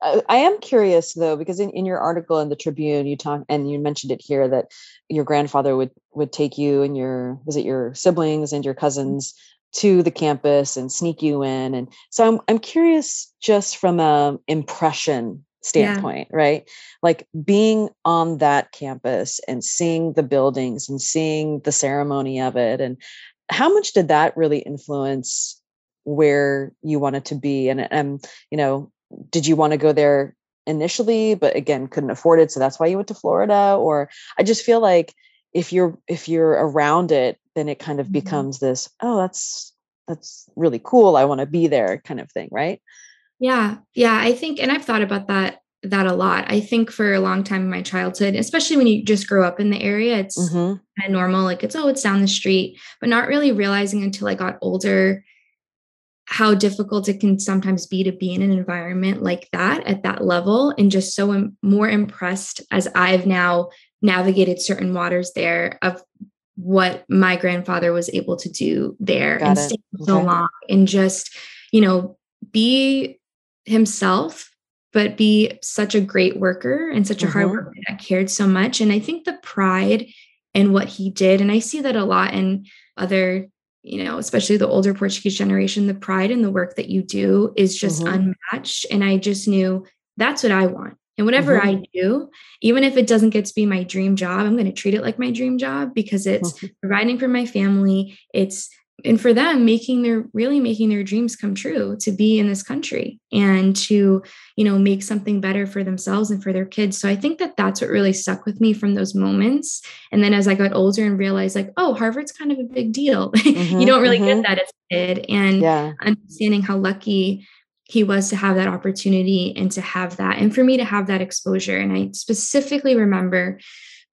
Uh, 0.01 0.21
I 0.29 0.37
am 0.37 0.59
curious 0.59 1.13
though, 1.13 1.35
because 1.35 1.59
in, 1.59 1.71
in 1.71 1.85
your 1.85 1.99
article 1.99 2.39
in 2.39 2.49
the 2.49 2.55
Tribune, 2.55 3.05
you 3.05 3.17
talk 3.17 3.43
and 3.49 3.69
you 3.69 3.77
mentioned 3.77 4.11
it 4.11 4.21
here 4.23 4.47
that 4.47 4.71
your 5.09 5.25
grandfather 5.25 5.75
would 5.75 5.91
would 6.13 6.31
take 6.31 6.57
you 6.57 6.81
and 6.83 6.95
your 6.95 7.37
was 7.45 7.57
it 7.57 7.65
your 7.65 7.93
siblings 7.93 8.53
and 8.53 8.63
your 8.63 8.73
cousins 8.73 9.33
to 9.73 10.01
the 10.01 10.11
campus 10.11 10.77
and 10.77 10.91
sneak 10.91 11.21
you 11.21 11.43
in. 11.43 11.73
And 11.75 11.89
so 12.11 12.25
I'm 12.25 12.39
I'm 12.47 12.59
curious 12.59 13.33
just 13.41 13.77
from 13.77 13.99
a 13.99 14.39
impression 14.47 15.43
standpoint, 15.61 16.29
yeah. 16.31 16.37
right? 16.37 16.69
Like 17.03 17.27
being 17.43 17.89
on 18.05 18.37
that 18.37 18.71
campus 18.71 19.41
and 19.47 19.63
seeing 19.63 20.13
the 20.13 20.23
buildings 20.23 20.87
and 20.87 21.01
seeing 21.01 21.59
the 21.61 21.71
ceremony 21.71 22.39
of 22.39 22.55
it 22.55 22.79
and 22.79 22.97
how 23.49 23.73
much 23.73 23.93
did 23.93 24.07
that 24.09 24.37
really 24.37 24.59
influence 24.59 25.61
where 26.03 26.71
you 26.81 26.99
wanted 26.99 27.25
to 27.25 27.35
be? 27.35 27.69
And 27.69 27.91
and 27.91 28.23
you 28.51 28.57
know 28.57 28.91
did 29.29 29.45
you 29.45 29.55
want 29.55 29.71
to 29.71 29.77
go 29.77 29.91
there 29.91 30.35
initially 30.67 31.33
but 31.33 31.55
again 31.55 31.87
couldn't 31.87 32.11
afford 32.11 32.39
it 32.39 32.51
so 32.51 32.59
that's 32.59 32.79
why 32.79 32.87
you 32.87 32.95
went 32.95 33.07
to 33.09 33.13
Florida? 33.13 33.75
Or 33.79 34.09
I 34.37 34.43
just 34.43 34.63
feel 34.63 34.79
like 34.79 35.13
if 35.53 35.73
you're 35.73 35.97
if 36.07 36.29
you're 36.29 36.51
around 36.51 37.11
it 37.11 37.39
then 37.55 37.69
it 37.69 37.79
kind 37.79 37.99
of 37.99 38.07
mm-hmm. 38.07 38.13
becomes 38.13 38.59
this 38.59 38.89
oh 39.01 39.17
that's 39.17 39.73
that's 40.07 40.49
really 40.55 40.81
cool 40.83 41.15
I 41.15 41.25
want 41.25 41.39
to 41.39 41.45
be 41.45 41.67
there 41.67 41.99
kind 41.99 42.19
of 42.19 42.31
thing 42.31 42.49
right? 42.51 42.81
Yeah 43.39 43.77
yeah 43.93 44.17
I 44.19 44.33
think 44.33 44.59
and 44.59 44.71
I've 44.71 44.85
thought 44.85 45.01
about 45.01 45.27
that 45.27 45.61
that 45.83 46.07
a 46.07 46.13
lot. 46.13 46.51
I 46.51 46.59
think 46.59 46.91
for 46.91 47.13
a 47.13 47.19
long 47.19 47.43
time 47.43 47.61
in 47.61 47.69
my 47.69 47.81
childhood, 47.81 48.35
especially 48.35 48.77
when 48.77 48.87
you 48.87 49.03
just 49.03 49.27
grow 49.27 49.45
up 49.45 49.59
in 49.59 49.69
the 49.69 49.81
area, 49.81 50.17
it's 50.17 50.37
mm-hmm. 50.37 50.75
kind 50.99 51.05
of 51.05 51.11
normal. 51.11 51.43
Like 51.43 51.63
it's, 51.63 51.75
oh, 51.75 51.87
it's 51.87 52.03
down 52.03 52.21
the 52.21 52.27
street, 52.27 52.77
but 52.99 53.09
not 53.09 53.27
really 53.27 53.51
realizing 53.51 54.03
until 54.03 54.27
I 54.27 54.35
got 54.35 54.57
older 54.61 55.23
how 56.25 56.53
difficult 56.53 57.09
it 57.09 57.19
can 57.19 57.39
sometimes 57.39 57.87
be 57.87 58.03
to 58.03 58.11
be 58.11 58.33
in 58.33 58.43
an 58.43 58.51
environment 58.51 59.23
like 59.23 59.49
that 59.51 59.87
at 59.87 60.03
that 60.03 60.23
level. 60.23 60.73
And 60.77 60.91
just 60.91 61.15
so 61.15 61.31
I'm 61.31 61.57
more 61.63 61.89
impressed 61.89 62.61
as 62.69 62.87
I've 62.93 63.25
now 63.25 63.69
navigated 64.01 64.61
certain 64.61 64.93
waters 64.93 65.31
there 65.33 65.79
of 65.81 66.03
what 66.55 67.03
my 67.09 67.35
grandfather 67.35 67.93
was 67.93 68.09
able 68.09 68.35
to 68.37 68.49
do 68.49 68.95
there 68.99 69.39
got 69.39 69.47
and 69.47 69.57
it. 69.57 69.61
stay 69.61 69.77
so 70.01 70.21
long 70.21 70.49
and 70.69 70.87
just, 70.87 71.35
you 71.71 71.81
know, 71.81 72.17
be 72.51 73.19
himself 73.65 74.51
but 74.91 75.17
be 75.17 75.57
such 75.61 75.95
a 75.95 76.01
great 76.01 76.37
worker 76.37 76.89
and 76.89 77.05
such 77.05 77.21
a 77.21 77.25
mm-hmm. 77.25 77.33
hard 77.33 77.51
worker 77.51 77.73
that 77.87 77.99
cared 77.99 78.29
so 78.29 78.47
much. 78.47 78.81
And 78.81 78.91
I 78.91 78.99
think 78.99 79.25
the 79.25 79.39
pride 79.43 80.07
in 80.53 80.73
what 80.73 80.87
he 80.87 81.09
did, 81.09 81.41
and 81.41 81.51
I 81.51 81.59
see 81.59 81.81
that 81.81 81.95
a 81.95 82.05
lot 82.05 82.33
in 82.33 82.65
other, 82.97 83.47
you 83.83 84.03
know, 84.03 84.17
especially 84.17 84.57
the 84.57 84.67
older 84.67 84.93
Portuguese 84.93 85.37
generation, 85.37 85.87
the 85.87 85.93
pride 85.93 86.31
in 86.31 86.41
the 86.41 86.51
work 86.51 86.75
that 86.75 86.89
you 86.89 87.03
do 87.03 87.53
is 87.55 87.77
just 87.77 88.01
mm-hmm. 88.01 88.33
unmatched. 88.51 88.87
And 88.89 89.03
I 89.03 89.17
just 89.17 89.47
knew 89.47 89.85
that's 90.17 90.43
what 90.43 90.51
I 90.51 90.65
want. 90.65 90.97
And 91.17 91.25
whatever 91.25 91.59
mm-hmm. 91.59 91.67
I 91.67 91.83
do, 91.93 92.29
even 92.61 92.85
if 92.85 92.95
it 92.95 93.05
doesn't 93.05 93.31
get 93.31 93.43
to 93.45 93.53
be 93.53 93.65
my 93.65 93.83
dream 93.83 94.15
job, 94.15 94.39
I'm 94.39 94.53
going 94.53 94.65
to 94.67 94.71
treat 94.71 94.93
it 94.93 95.01
like 95.01 95.19
my 95.19 95.31
dream 95.31 95.57
job 95.57 95.93
because 95.93 96.25
it's 96.25 96.53
mm-hmm. 96.53 96.67
providing 96.81 97.19
for 97.19 97.27
my 97.27 97.45
family. 97.45 98.17
It's 98.33 98.69
and 99.05 99.19
for 99.19 99.33
them 99.33 99.65
making 99.65 100.01
their 100.01 100.25
really 100.33 100.59
making 100.59 100.89
their 100.89 101.03
dreams 101.03 101.35
come 101.35 101.55
true 101.55 101.97
to 101.99 102.11
be 102.11 102.39
in 102.39 102.47
this 102.47 102.63
country 102.63 103.19
and 103.31 103.75
to 103.75 104.21
you 104.55 104.63
know 104.63 104.77
make 104.77 105.03
something 105.03 105.41
better 105.41 105.65
for 105.65 105.83
themselves 105.83 106.31
and 106.31 106.41
for 106.41 106.53
their 106.53 106.65
kids. 106.65 106.97
So 106.99 107.09
i 107.09 107.15
think 107.15 107.39
that 107.39 107.55
that's 107.57 107.81
what 107.81 107.89
really 107.89 108.13
stuck 108.13 108.45
with 108.45 108.59
me 108.61 108.73
from 108.73 108.95
those 108.95 109.15
moments. 109.15 109.81
And 110.11 110.23
then 110.23 110.33
as 110.33 110.47
i 110.47 110.55
got 110.55 110.73
older 110.73 111.05
and 111.05 111.17
realized 111.17 111.55
like 111.55 111.71
oh 111.77 111.93
harvard's 111.93 112.31
kind 112.31 112.51
of 112.51 112.59
a 112.59 112.63
big 112.63 112.93
deal. 112.93 113.31
Mm-hmm, 113.49 113.79
you 113.79 113.87
don't 113.87 114.01
really 114.01 114.19
mm-hmm. 114.19 114.41
get 114.41 114.47
that 114.47 114.59
as 114.59 114.69
a 114.69 114.95
kid. 114.95 115.25
And 115.27 115.61
yeah. 115.61 115.93
understanding 116.01 116.61
how 116.61 116.77
lucky 116.77 117.47
he 117.83 118.03
was 118.03 118.29
to 118.29 118.35
have 118.35 118.55
that 118.55 118.67
opportunity 118.67 119.53
and 119.57 119.71
to 119.71 119.81
have 119.81 120.17
that 120.17 120.37
and 120.37 120.53
for 120.53 120.63
me 120.63 120.77
to 120.77 120.85
have 120.85 121.07
that 121.07 121.21
exposure. 121.21 121.77
And 121.77 121.91
i 121.91 122.11
specifically 122.13 122.95
remember 122.95 123.59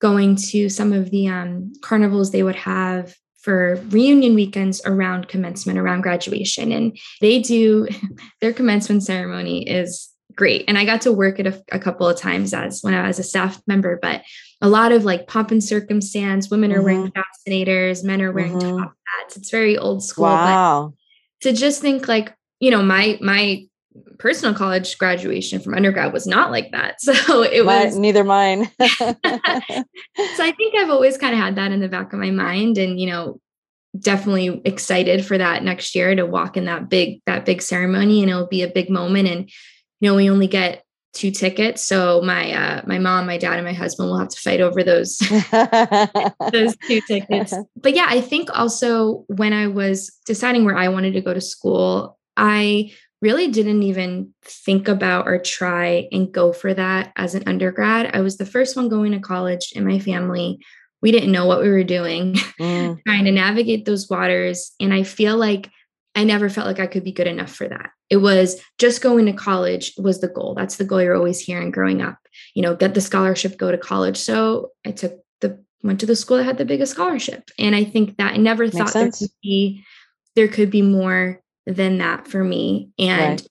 going 0.00 0.36
to 0.36 0.68
some 0.68 0.92
of 0.92 1.10
the 1.10 1.28
um, 1.28 1.72
carnivals 1.82 2.30
they 2.30 2.42
would 2.42 2.56
have 2.56 3.14
for 3.46 3.80
reunion 3.90 4.34
weekends 4.34 4.82
around 4.84 5.28
commencement, 5.28 5.78
around 5.78 6.00
graduation. 6.00 6.72
And 6.72 6.98
they 7.20 7.38
do 7.38 7.86
their 8.40 8.52
commencement 8.52 9.04
ceremony 9.04 9.62
is 9.70 10.08
great. 10.34 10.64
And 10.66 10.76
I 10.76 10.84
got 10.84 11.02
to 11.02 11.12
work 11.12 11.38
it 11.38 11.46
a, 11.46 11.62
a, 11.70 11.78
couple 11.78 12.08
of 12.08 12.18
times 12.18 12.52
as 12.52 12.82
when 12.82 12.92
I 12.92 13.06
was 13.06 13.20
a 13.20 13.22
staff 13.22 13.62
member, 13.68 14.00
but 14.02 14.22
a 14.60 14.68
lot 14.68 14.90
of 14.90 15.04
like 15.04 15.28
pomp 15.28 15.52
and 15.52 15.62
circumstance, 15.62 16.50
women 16.50 16.72
are 16.72 16.78
mm-hmm. 16.78 16.84
wearing 16.86 17.12
fascinators, 17.12 18.02
men 18.02 18.20
are 18.20 18.32
wearing 18.32 18.58
mm-hmm. 18.58 18.78
top 18.78 18.94
hats. 19.06 19.36
It's 19.36 19.50
very 19.50 19.78
old 19.78 20.02
school. 20.02 20.24
Wow. 20.24 20.94
But 21.40 21.48
to 21.50 21.56
just 21.56 21.80
think 21.80 22.08
like, 22.08 22.34
you 22.58 22.72
know, 22.72 22.82
my 22.82 23.16
my 23.22 23.68
personal 24.18 24.54
college 24.54 24.96
graduation 24.98 25.60
from 25.60 25.74
undergrad 25.74 26.12
was 26.12 26.26
not 26.26 26.50
like 26.50 26.72
that. 26.72 26.96
So 27.06 27.42
it 27.42 27.64
was 27.64 27.96
neither 27.96 28.24
mine. 28.24 28.70
so 28.80 29.04
I 29.08 30.52
think 30.52 30.74
I've 30.76 30.90
always 30.90 31.16
kind 31.18 31.34
of 31.34 31.40
had 31.40 31.56
that 31.56 31.72
in 31.72 31.80
the 31.80 31.88
back 31.88 32.12
of 32.12 32.18
my 32.18 32.30
mind 32.30 32.78
and 32.78 33.00
you 33.00 33.06
know 33.06 33.40
definitely 33.98 34.60
excited 34.64 35.24
for 35.24 35.38
that 35.38 35.62
next 35.62 35.94
year 35.94 36.14
to 36.14 36.26
walk 36.26 36.56
in 36.56 36.66
that 36.66 36.88
big 36.88 37.20
that 37.26 37.46
big 37.46 37.62
ceremony 37.62 38.22
and 38.22 38.30
it'll 38.30 38.46
be 38.46 38.62
a 38.62 38.68
big 38.68 38.90
moment 38.90 39.28
and 39.28 39.50
you 40.00 40.08
know 40.08 40.14
we 40.14 40.28
only 40.28 40.46
get 40.46 40.82
two 41.16 41.30
tickets. 41.30 41.82
So 41.82 42.20
my 42.22 42.52
uh, 42.52 42.82
my 42.86 42.98
mom, 42.98 43.26
my 43.26 43.38
dad, 43.38 43.54
and 43.54 43.64
my 43.64 43.72
husband 43.72 44.08
will 44.08 44.18
have 44.18 44.28
to 44.28 44.40
fight 44.40 44.60
over 44.60 44.84
those 44.84 45.18
those 46.52 46.76
two 46.86 47.00
tickets. 47.08 47.54
But 47.76 47.94
yeah, 47.94 48.06
I 48.08 48.20
think 48.20 48.50
also 48.56 49.24
when 49.28 49.52
I 49.52 49.66
was 49.66 50.10
deciding 50.26 50.64
where 50.64 50.76
I 50.76 50.88
wanted 50.88 51.14
to 51.14 51.20
go 51.20 51.34
to 51.34 51.40
school, 51.40 52.18
I 52.36 52.92
really 53.22 53.48
didn't 53.48 53.82
even 53.82 54.34
think 54.44 54.88
about 54.88 55.26
or 55.26 55.38
try 55.38 56.08
and 56.12 56.32
go 56.32 56.52
for 56.52 56.74
that 56.74 57.12
as 57.16 57.34
an 57.34 57.44
undergrad. 57.46 58.10
I 58.14 58.20
was 58.20 58.36
the 58.36 58.46
first 58.46 58.76
one 58.76 58.88
going 58.88 59.12
to 59.12 59.20
college 59.20 59.72
in 59.74 59.86
my 59.86 59.98
family. 59.98 60.58
We 61.02 61.12
didn't 61.12 61.32
know 61.32 61.46
what 61.46 61.62
we 61.62 61.68
were 61.68 61.84
doing, 61.84 62.34
mm. 62.60 62.98
trying 63.06 63.24
to 63.24 63.32
navigate 63.32 63.84
those 63.84 64.08
waters. 64.10 64.72
And 64.80 64.92
I 64.92 65.02
feel 65.02 65.36
like 65.36 65.70
I 66.14 66.24
never 66.24 66.48
felt 66.48 66.66
like 66.66 66.80
I 66.80 66.86
could 66.86 67.04
be 67.04 67.12
good 67.12 67.26
enough 67.26 67.52
for 67.52 67.68
that. 67.68 67.90
It 68.08 68.18
was 68.18 68.60
just 68.78 69.02
going 69.02 69.26
to 69.26 69.32
college 69.32 69.92
was 69.98 70.20
the 70.20 70.28
goal. 70.28 70.54
That's 70.54 70.76
the 70.76 70.84
goal 70.84 71.02
you're 71.02 71.16
always 71.16 71.40
hearing 71.40 71.70
growing 71.70 72.00
up. 72.00 72.18
You 72.54 72.62
know, 72.62 72.74
get 72.74 72.94
the 72.94 73.00
scholarship, 73.00 73.58
go 73.58 73.70
to 73.70 73.78
college. 73.78 74.16
So 74.16 74.70
I 74.84 74.92
took 74.92 75.18
the 75.40 75.62
went 75.82 76.00
to 76.00 76.06
the 76.06 76.16
school 76.16 76.38
that 76.38 76.44
had 76.44 76.58
the 76.58 76.64
biggest 76.64 76.92
scholarship. 76.92 77.50
And 77.58 77.74
I 77.76 77.84
think 77.84 78.16
that 78.16 78.34
I 78.34 78.36
never 78.36 78.64
Makes 78.64 78.76
thought 78.76 78.88
sense. 78.90 79.18
there 79.18 79.28
could 79.28 79.34
be 79.42 79.84
there 80.36 80.48
could 80.48 80.70
be 80.70 80.82
more 80.82 81.42
than 81.66 81.98
that 81.98 82.28
for 82.28 82.42
me. 82.42 82.90
And 82.98 83.40
right. 83.40 83.48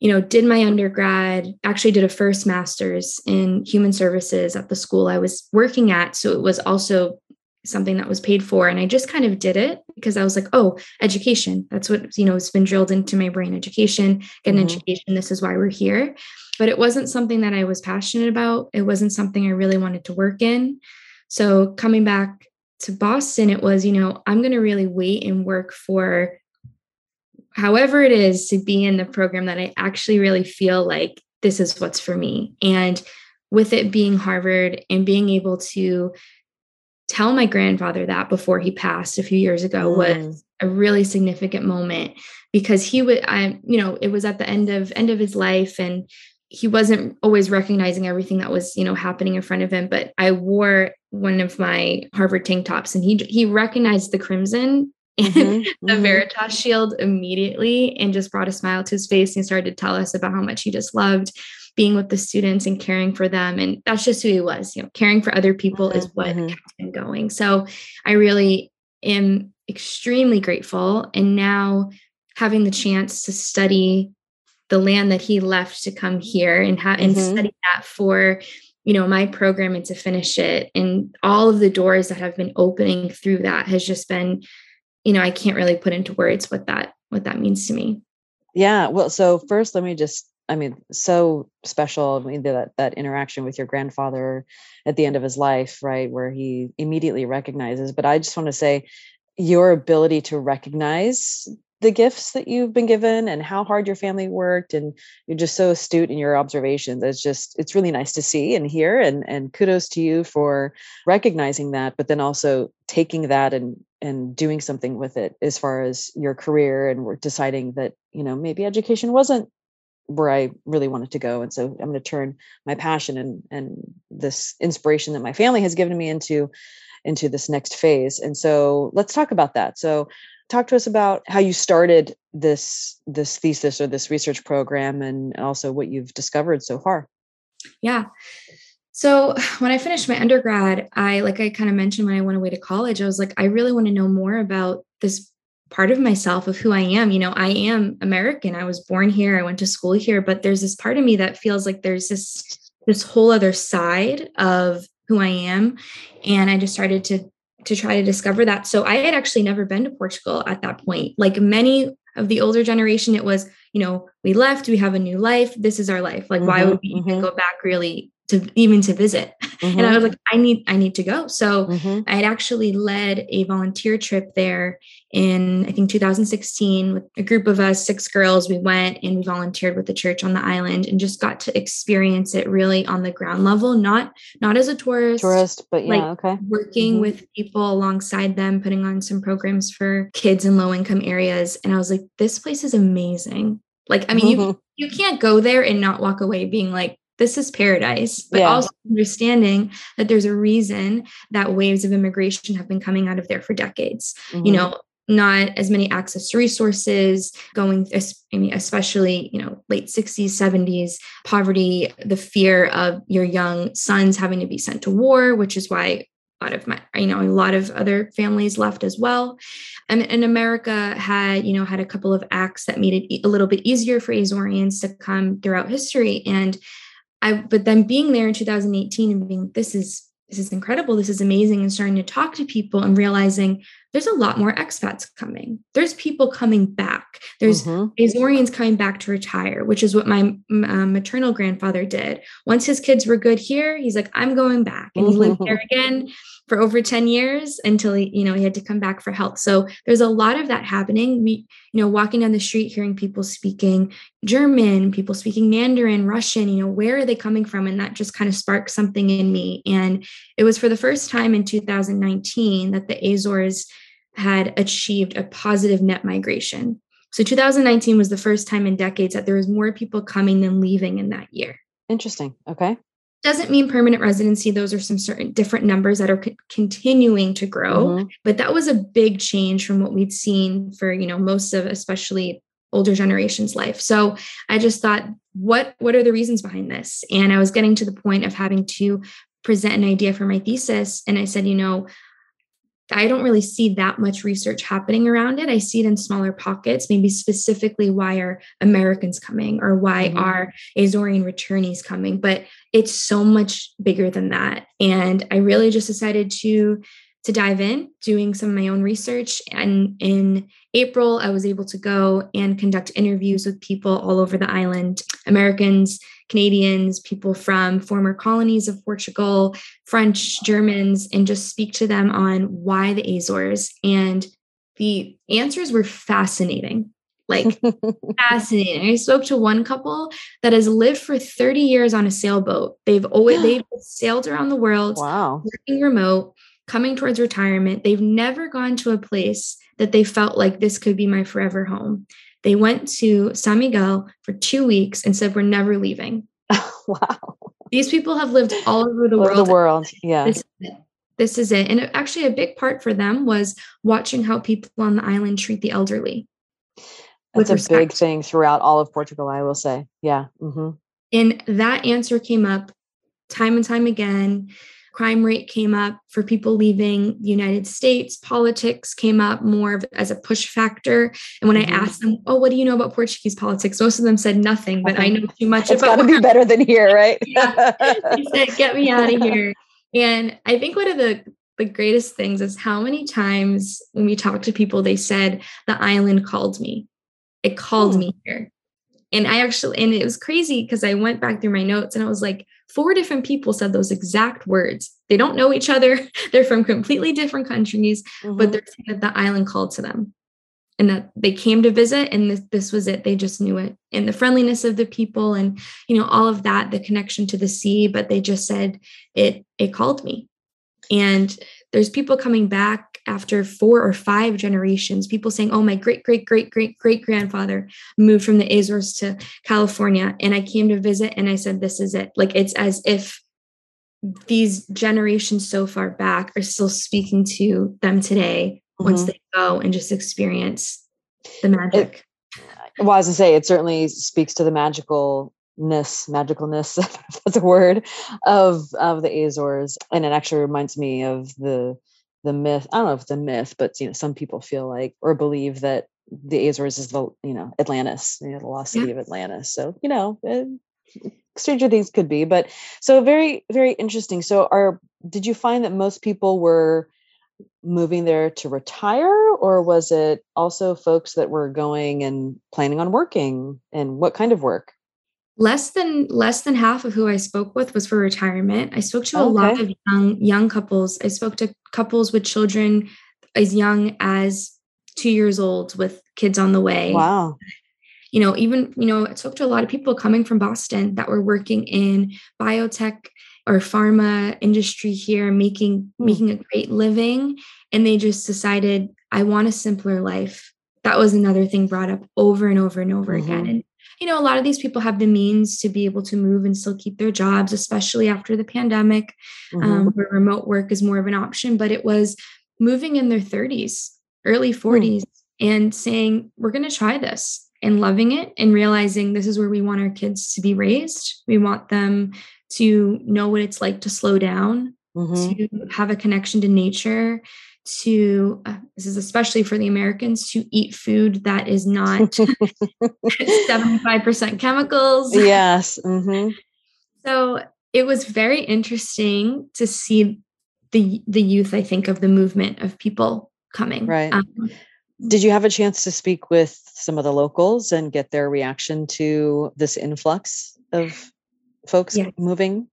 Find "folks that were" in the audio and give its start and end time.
460.74-461.48